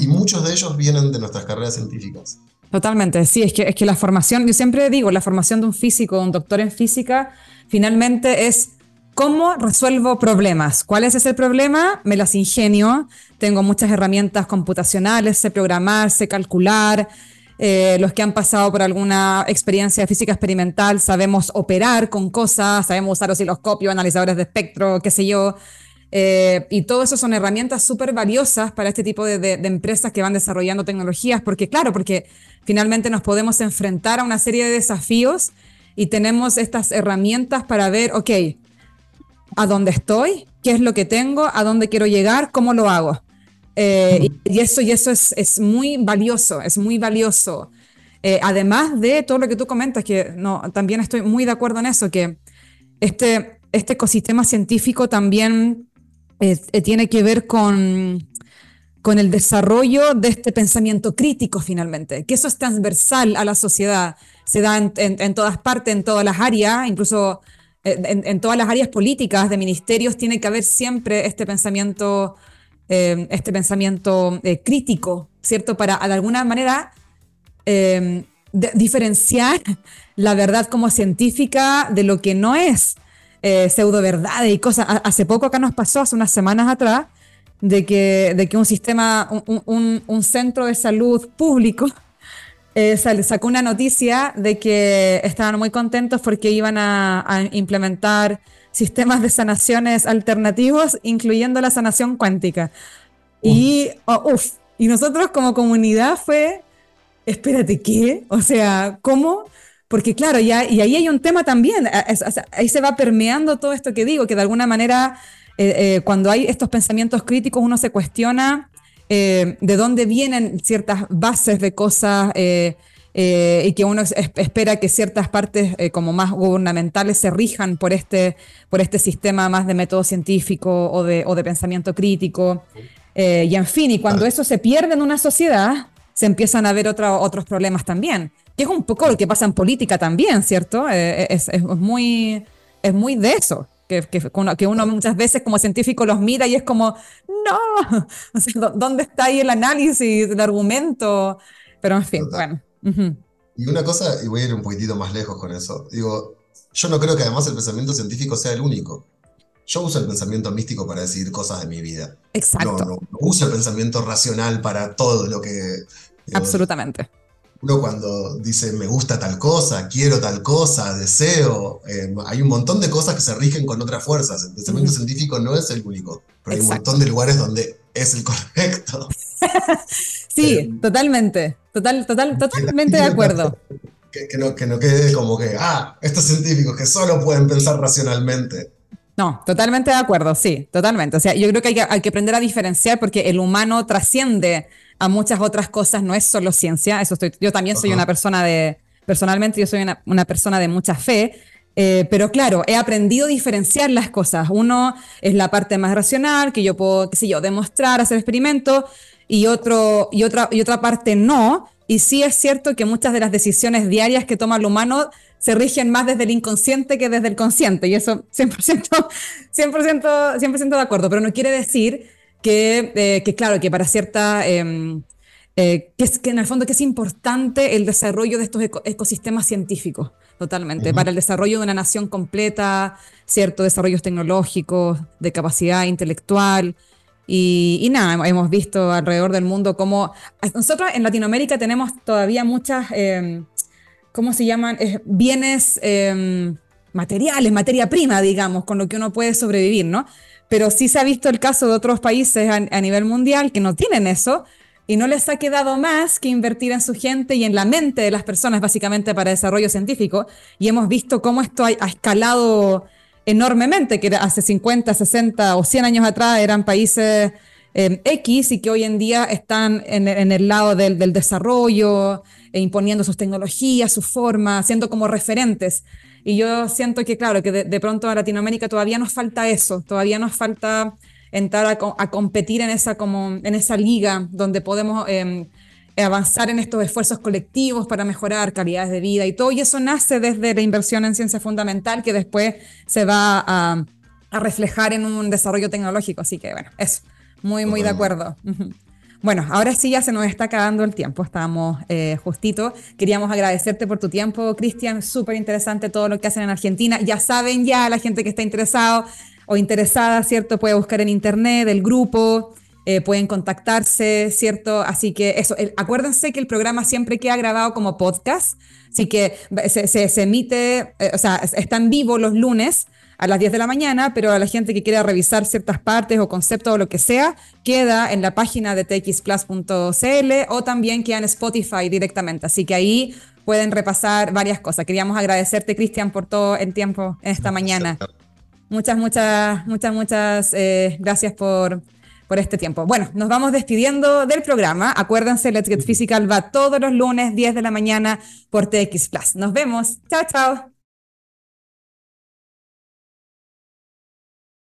[0.00, 2.38] Y muchos de ellos vienen de nuestras carreras científicas.
[2.72, 5.74] Totalmente, sí, es que, es que la formación, yo siempre digo, la formación de un
[5.74, 7.32] físico, un doctor en física,
[7.68, 8.70] finalmente es
[9.14, 10.84] cómo resuelvo problemas.
[10.84, 12.00] ¿Cuál es ese problema?
[12.04, 13.08] Me las ingenio,
[13.38, 17.08] tengo muchas herramientas computacionales, sé programar, sé calcular.
[17.58, 23.18] Eh, los que han pasado por alguna experiencia física experimental sabemos operar con cosas, sabemos
[23.18, 25.56] usar osciloscopios, analizadores de espectro, qué sé yo.
[26.10, 30.32] Eh, y todo eso son herramientas súper valiosas para este tipo de, empresas que van
[30.32, 32.26] desarrollando tecnologías, porque claro, porque
[32.64, 35.52] finalmente nos podemos enfrentar a una serie de desafíos
[35.96, 38.30] y tenemos estas herramientas para ver, ok,
[39.56, 40.46] ¿a dónde estoy?
[40.62, 41.48] ¿Qué es lo que tengo?
[41.52, 42.50] ¿A dónde quiero llegar?
[42.52, 43.22] ¿Cómo lo hago?
[43.76, 47.70] Eh, y, eso, y eso es, es, muy valioso, es muy valioso.
[48.22, 51.80] Eh, además de todo lo que tú comentas, que no, también estoy muy de acuerdo
[51.80, 52.38] en eso, que
[53.00, 55.88] este, este ecosistema científico también
[56.38, 58.28] eh, tiene que ver con,
[59.02, 64.16] con el desarrollo de este pensamiento crítico finalmente, que eso es transversal a la sociedad,
[64.44, 67.40] se da en, todas partes, en todas las áreas, incluso
[67.84, 72.36] eh, en, todas las áreas políticas de ministerios tiene que haber siempre este pensamiento,
[72.88, 75.76] eh, este pensamiento crítico, ¿cierto?
[75.76, 76.92] Para de alguna manera
[78.52, 79.60] diferenciar
[80.16, 82.96] la verdad como científica de lo que no es
[83.42, 84.86] eh, pseudo verdades y cosas.
[85.02, 87.06] Hace poco acá nos pasó, hace unas semanas atrás,
[87.60, 91.86] de que, de que un sistema, un, un, centro de salud público
[92.74, 99.28] eh, sacó una noticia de que estaban muy contentos porque iban a, implementar sistemas de
[99.28, 102.70] sanaciones alternativos, incluyendo la sanación cuántica.
[103.42, 104.34] Y, oh,
[104.78, 106.62] y nosotros como comunidad fue,
[107.26, 108.24] espérate, ¿qué?
[108.28, 109.44] O sea, ¿cómo?
[109.88, 111.86] Porque claro, ya, y ahí hay un tema también,
[112.52, 115.18] ahí se va permeando todo esto que digo, que de alguna manera
[115.58, 118.70] eh, eh, cuando hay estos pensamientos críticos uno se cuestiona
[119.08, 125.76] eh, de dónde vienen ciertas bases de cosas y que uno espera que ciertas partes
[125.92, 128.36] como más gubernamentales se rijan por este,
[128.70, 132.64] por este sistema más de método científico o de, o de pensamiento crítico.
[133.14, 136.88] y en fin, y cuando eso se pierde en una sociedad, se empiezan a ver
[136.88, 140.88] otros problemas también que es un poco lo que pasa en política también, ¿cierto?
[140.88, 142.44] Eh, eh, es, es, muy,
[142.82, 143.66] es muy de eso.
[144.00, 146.96] Que, que, uno muchas veces como científico los mira y es como,
[147.28, 148.06] no,
[148.74, 151.38] ¿dónde está ahí el análisis, el argumento?
[151.80, 152.60] Pero en fin, bueno.
[153.56, 156.36] Y una cosa, y voy a ir un poquitito más lejos con eso, digo,
[156.72, 159.06] yo no creo que además el pensamiento científico sea el único.
[159.66, 162.16] Yo uso el pensamiento místico para decidir cosas de mi vida.
[162.32, 162.76] Exacto.
[162.78, 165.84] No, no, uso el pensamiento racional para todo lo que...
[166.32, 167.08] Absolutamente
[167.62, 172.80] uno cuando dice me gusta tal cosa, quiero tal cosa, deseo, eh, hay un montón
[172.80, 174.44] de cosas que se rigen con otras fuerzas.
[174.44, 178.14] El pensamiento científico no es el único, pero hay un montón de lugares donde es
[178.14, 179.08] el correcto.
[180.34, 183.56] sí, eh, totalmente, total, total, totalmente de acuerdo.
[184.10, 188.72] Que, no, que no quede como que, ah, estos científicos que solo pueden pensar racionalmente.
[189.16, 191.16] No, totalmente de acuerdo, sí, totalmente.
[191.16, 193.86] O sea, yo creo que hay, que hay que aprender a diferenciar porque el humano
[193.86, 194.66] trasciende
[194.98, 198.44] a muchas otras cosas, no es solo ciencia, eso estoy, yo también soy una persona
[198.44, 201.40] de, personalmente yo soy una, persona de mucha fe,
[201.74, 204.48] eh, pero claro, he aprendido a diferenciar las cosas.
[204.50, 208.84] Uno es la parte más racional, que yo puedo, qué sé yo, demostrar, hacer experimentos,
[209.28, 211.68] y, otro, y, otra, y otra parte no.
[211.86, 215.54] Y sí es cierto que muchas de las decisiones diarias que toma el humano se
[215.54, 219.08] rigen más desde el inconsciente que desde el consciente, y eso 100%,
[219.52, 222.08] 100%, 100 de acuerdo, pero no quiere decir
[222.44, 224.46] eh, que, claro, que para cierta...
[224.46, 225.02] Em,
[225.54, 229.46] eh, que, es, que en el fondo que es importante el desarrollo de estos ecosistemas
[229.46, 236.74] científicos, totalmente, para el desarrollo de una nación completa, ciertos desarrollos tecnológicos, de capacidad intelectual.
[237.26, 240.12] Y, nada, hemos visto alrededor del mundo cómo
[240.54, 243.44] nosotros en Latinoamérica tenemos todavía muchas, em,
[244.12, 244.78] ¿cómo se llaman?
[245.04, 246.56] bienes em,
[246.94, 250.06] materiales, materia prima, digamos, con lo que uno puede sobrevivir, ¿no?
[250.52, 253.74] Pero sí se ha visto el caso de otros países a, nivel mundial que no
[253.74, 254.44] tienen eso
[254.86, 258.02] y no les ha quedado más que invertir en su gente y en la mente
[258.02, 260.26] de las personas, básicamente para desarrollo científico.
[260.58, 262.84] Y hemos visto cómo esto ha, escalado
[263.24, 267.32] enormemente, que hace 50, 60 o 100 años atrás eran países
[267.72, 273.04] eh, X y que hoy en día están en, el lado del, desarrollo, e imponiendo
[273.04, 275.84] sus tecnologías, su forma, siendo como referentes.
[276.24, 280.18] Y yo siento que, claro, que de, pronto a Latinoamérica todavía nos falta eso, todavía
[280.18, 280.94] nos falta
[281.32, 285.46] entrar a, competir en esa, como, en esa liga donde podemos em,
[285.96, 289.50] avanzar en estos esfuerzos colectivos para mejorar calidades de vida y todo.
[289.50, 292.54] Y eso nace desde la inversión en ciencia fundamental que después
[292.86, 293.84] se va a,
[294.30, 296.22] reflejar en un desarrollo tecnológico.
[296.22, 297.02] Así que, bueno, eso,
[297.42, 298.36] muy, muy de acuerdo.
[299.22, 302.74] Bueno, ahora sí ya se nos está acabando el tiempo, estamos eh, justito.
[302.98, 307.00] Queríamos agradecerte por tu tiempo, Cristian, súper interesante todo lo que hacen en Argentina.
[307.00, 309.04] Ya saben ya, la gente que está interesado
[309.46, 310.58] o interesada, ¿cierto?
[310.58, 312.52] Puede buscar en internet el grupo,
[312.84, 314.82] eh, pueden contactarse, ¿cierto?
[314.82, 318.58] Así que eso, acuérdense que el programa siempre queda grabado como podcast,
[318.90, 319.36] así que
[319.68, 322.88] se, emite, eh, o sea, está en vivo los lunes
[323.22, 326.18] a las 10 de la mañana, pero a la gente que quiera revisar ciertas partes
[326.18, 331.18] o conceptos o lo que sea, queda en la página de txplus.cl o también queda
[331.18, 332.46] en Spotify directamente.
[332.46, 333.14] Así que ahí
[333.44, 334.86] pueden repasar varias cosas.
[334.86, 337.96] Queríamos agradecerte, Cristian, por todo el tiempo en esta mañana.
[338.68, 341.80] Muchas, muchas, muchas, muchas eh, gracias por,
[342.26, 342.86] por este tiempo.
[342.86, 344.92] Bueno, nos vamos despidiendo del programa.
[344.96, 348.18] Acuérdense, Let's Get Physical va todos los lunes, 10 de la mañana
[348.50, 349.36] por TX Plus.
[349.36, 349.98] Nos vemos.
[350.10, 350.71] Chao, chao.